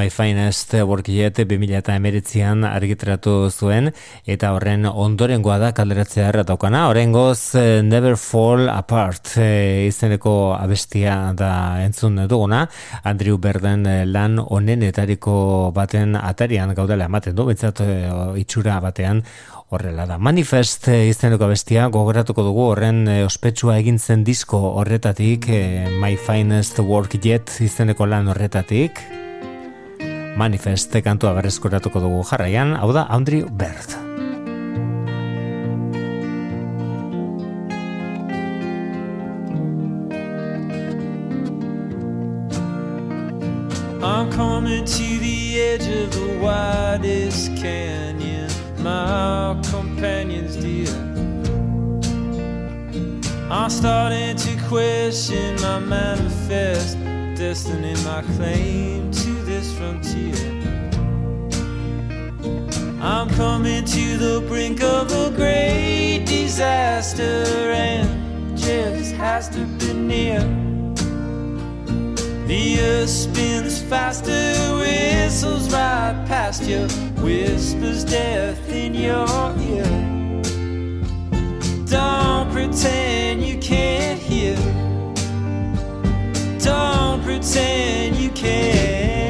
My 0.00 0.08
Finest 0.08 0.72
Work 0.80 1.10
Yet 1.12 1.42
2008an 1.42 2.64
argitratu 2.70 3.34
zuen 3.50 3.90
eta 4.24 4.54
horren 4.56 4.88
ondorengoa 4.88 5.58
da 5.60 5.74
kalderatzea 5.76 6.30
errataukana 6.30 6.86
horrengoz 6.88 7.58
eh, 7.60 7.82
Never 7.84 8.16
Fall 8.16 8.72
Apart 8.72 9.36
eh, 9.36 9.84
izeneko 9.90 10.54
abestia 10.56 11.34
da 11.36 11.52
entzun 11.84 12.16
duguna. 12.24 12.64
Andrew 13.04 13.36
Birden 13.36 13.84
eh, 13.84 14.02
lan 14.08 14.40
onenetariko 14.40 15.36
baten 15.76 16.16
atarian 16.16 16.72
gaudela 16.72 17.12
ematen 17.12 17.36
du, 17.36 17.50
betzat 17.52 17.84
itxura 18.40 18.80
batean 18.80 19.20
horrela 19.70 20.04
da. 20.06 20.18
Manifest 20.18 20.88
eh, 20.90 21.06
izeneko 21.10 21.48
bestia 21.50 21.86
gogoratuko 21.94 22.42
dugu 22.44 22.66
horren 22.72 23.04
eh, 23.08 23.22
ospetsua 23.24 23.78
egin 23.78 23.98
zen 23.98 24.24
disko 24.26 24.58
horretatik, 24.82 25.48
eh, 25.48 25.88
My 26.02 26.18
Finest 26.18 26.82
Work 26.82 27.16
Yet 27.22 27.60
izeneko 27.62 28.06
lan 28.10 28.28
horretatik. 28.34 29.00
Manifest 30.40 30.94
kantua 31.04 31.34
berreskuratuko 31.38 32.02
dugu 32.02 32.22
jarraian, 32.30 32.74
hau 32.82 32.92
da 32.96 33.06
Andrew 33.10 33.48
Bird. 33.50 33.98
I'm 44.02 44.30
coming 44.32 44.84
to 44.84 45.18
the 45.18 45.60
edge 45.60 45.86
of 45.86 46.10
the 46.10 46.38
widest 46.40 47.54
canyon, 47.56 48.09
my 48.82 49.60
companions 49.70 50.56
dear. 50.56 50.88
I'm 53.50 53.68
starting 53.68 54.36
to 54.36 54.56
question 54.68 55.60
my 55.60 55.78
manifest 55.80 56.96
destiny, 57.36 57.94
my 58.04 58.22
claim 58.36 59.10
to 59.10 59.32
this 59.44 59.72
frontier. 59.76 60.34
I'm 63.02 63.28
coming 63.30 63.84
to 63.84 64.16
the 64.16 64.44
brink 64.46 64.82
of 64.82 65.10
a 65.12 65.30
great 65.34 66.24
disaster, 66.26 67.22
and 67.72 68.56
just 68.56 69.12
has 69.14 69.48
to 69.50 69.64
be 69.78 69.92
near. 69.92 70.69
The 72.50 72.80
earth 72.80 73.08
spins 73.08 73.80
faster, 73.80 74.32
whistles 74.76 75.72
right 75.72 76.20
past 76.26 76.64
you, 76.64 76.88
whispers 77.22 78.02
death 78.02 78.68
in 78.68 78.92
your 78.92 79.54
ear. 79.60 79.84
Don't 81.86 82.50
pretend 82.50 83.44
you 83.44 83.56
can't 83.58 84.18
hear. 84.18 84.56
Don't 86.58 87.22
pretend 87.22 88.16
you 88.16 88.30
can't. 88.30 89.29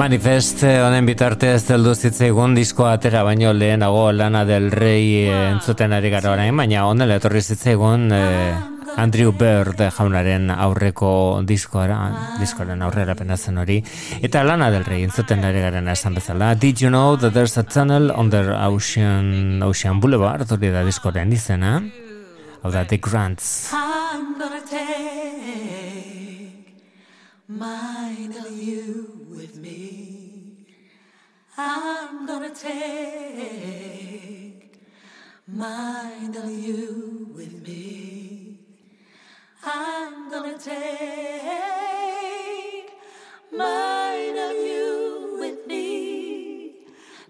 Manifest 0.00 0.62
eh, 0.64 0.78
honen 0.80 1.04
bitartez 1.04 1.66
heldu 1.74 1.90
zitzaigun 1.92 2.54
diskoa 2.56 2.94
atera 2.96 3.20
baino 3.26 3.50
lehenago 3.52 4.06
Lana 4.16 4.46
del 4.48 4.70
Rey 4.72 5.26
eh, 5.26 5.50
entzuten 5.50 5.92
ari 5.92 6.08
gara 6.14 6.30
orain, 6.32 6.56
baina 6.56 6.86
onela 6.88 7.18
etorri 7.20 7.42
zitzaigun 7.42 8.06
eh, 8.16 8.22
ah. 8.54 8.94
Andrew 9.02 9.34
Bird 9.36 9.82
jaunaren 9.98 10.48
aurreko 10.54 11.10
diskoara, 11.44 11.98
ah. 12.00 12.22
diskoaren 12.40 12.80
aurrera 12.86 13.12
penatzen 13.18 13.60
hori. 13.60 13.76
Eta 14.24 14.40
Lana 14.48 14.70
del 14.72 14.88
Rey 14.88 15.04
entzuten 15.04 15.44
ari 15.44 15.60
garen 15.66 15.92
esan 15.92 16.16
bezala. 16.16 16.54
Did 16.54 16.80
you 16.80 16.88
know 16.88 17.18
that 17.20 17.34
there's 17.36 17.58
a 17.60 17.62
tunnel 17.62 18.08
under 18.16 18.56
Ocean, 18.56 19.60
Ocean 19.62 20.00
Boulevard? 20.00 20.48
Hori 20.48 20.72
da 20.72 20.86
diskoaren 20.88 21.36
izena. 21.36 21.76
Hau 22.62 22.72
da, 22.72 22.86
The 22.88 22.96
Grants. 22.96 23.74
I'm 23.74 24.38
gonna 24.40 24.64
take 24.64 26.00
my 27.48 28.39
I'm 31.62 32.26
gonna 32.26 32.54
take 32.54 32.72
mine 35.46 36.34
of 36.34 36.50
you 36.50 37.28
with 37.34 37.54
me. 37.66 38.60
I'm 39.62 40.30
gonna 40.30 40.58
take 40.58 40.78
mine 43.52 44.38
of 44.38 44.56
you 44.68 45.36
with 45.38 45.66
me. 45.66 46.76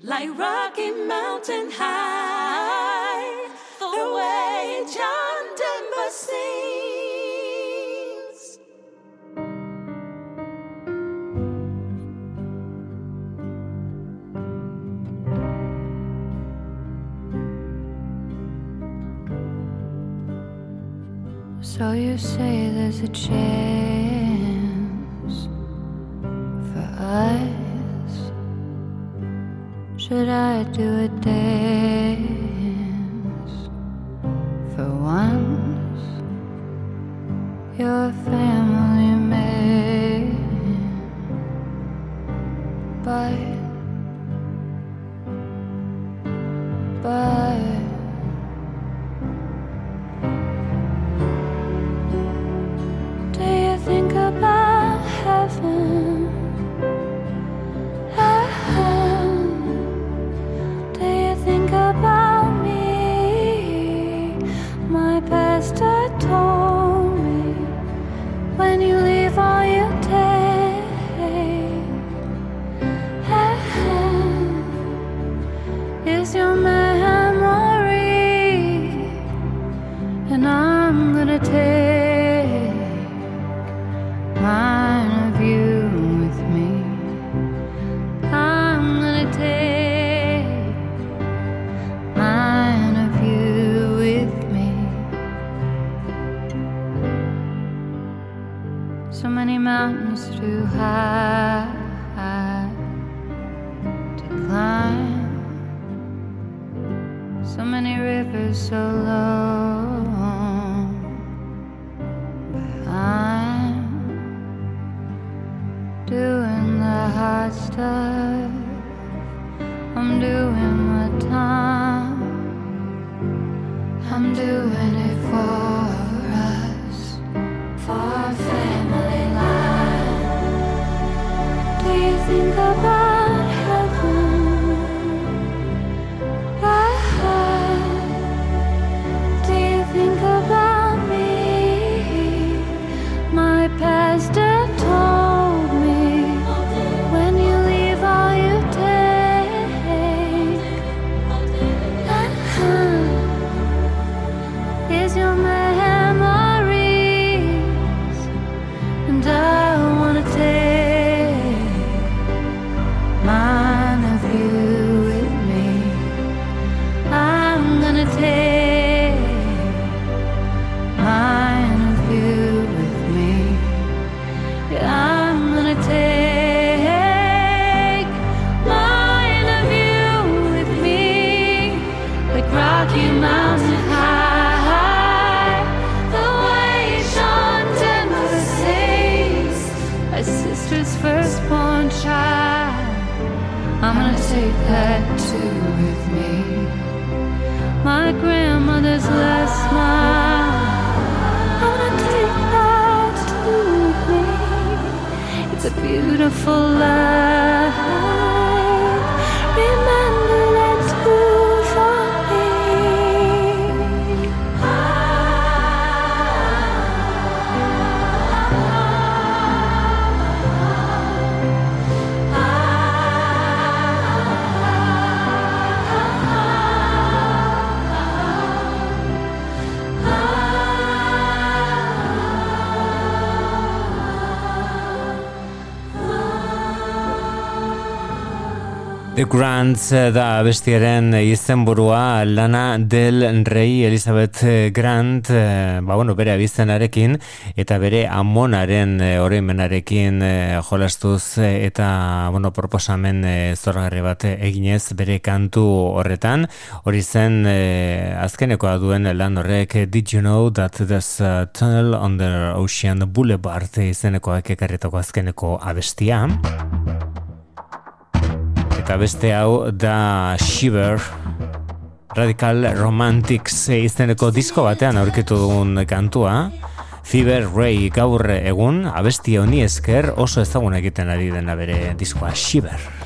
Like 0.01 0.39
Rocky 0.39 0.93
Mountain 0.93 1.73
High, 1.73 3.49
the 3.81 4.15
way 4.17 4.85
John 4.95 5.43
Denver 5.61 6.11
sings. 6.11 6.90
So 21.81 21.89
you 21.93 22.19
say 22.19 22.69
there's 22.75 23.01
a 23.01 23.09
chance 23.09 23.49
for 26.71 26.87
us? 26.99 28.33
Should 29.97 30.29
I 30.29 30.65
do 30.65 31.05
a 31.05 31.09
dance 31.25 31.71
for 34.75 34.91
once? 34.91 36.03
You're 37.79 38.11
a 38.11 38.13
beautiful 205.83 206.73
life. 206.79 208.20
The 239.21 239.27
Grants 239.29 239.91
eh, 239.93 240.07
da 240.17 240.41
bestiaren 240.41 241.11
izenburua 241.13 242.25
lana 242.25 242.79
del 242.81 243.45
rei 243.45 243.85
Elizabeth 243.85 244.41
eh, 244.49 244.71
Grant 244.73 245.29
eh, 245.29 245.81
ba 245.85 245.99
bueno, 245.99 246.15
bere 246.17 246.33
abizenarekin 246.33 247.19
eta 247.53 247.77
bere 247.77 248.07
amonaren 248.09 248.97
oroimenarekin 249.21 250.25
jolastuz 250.65 251.37
eta 251.37 251.91
bueno, 252.33 252.55
proposamen 252.57 253.21
zorgarri 253.61 254.01
bat 254.01 254.25
eginez 254.25 254.97
bere 254.97 255.21
kantu 255.21 255.67
horretan. 256.01 256.49
Hori 256.89 257.05
zen 257.05 257.45
azkenekoa 257.45 258.79
duen 258.81 259.05
lan 259.05 259.37
horrek 259.37 259.83
Did 259.93 260.17
you 260.17 260.25
know 260.25 260.49
that 260.49 260.81
there's 260.81 261.21
a 261.21 261.45
tunnel 261.53 261.95
on 261.95 262.17
the 262.17 262.55
ocean 262.57 263.05
boulevard 263.05 263.85
izenekoak 263.85 264.57
ekarretako 264.57 265.05
azkeneko 265.05 265.59
abestia 265.61 266.25
eta 268.91 268.99
beste 268.99 269.29
hau 269.31 269.71
da 269.71 270.35
Shiver 270.43 270.97
Radical 272.17 272.65
Romantics 272.75 273.69
izeneko 273.71 274.33
disko 274.35 274.65
batean 274.67 274.99
aurkitu 274.99 275.37
dugun 275.39 275.79
kantua. 275.87 276.33
Fever 277.07 277.47
Ray 277.55 277.87
gaur 277.95 278.27
egun 278.35 278.89
abesti 278.91 279.37
honi 279.39 279.63
esker 279.63 280.11
oso 280.17 280.43
ezagun 280.43 280.75
egiten 280.81 281.13
ari 281.15 281.31
dena 281.31 281.55
bere 281.55 281.95
diskoa 282.01 282.35
Shiver 282.35 283.00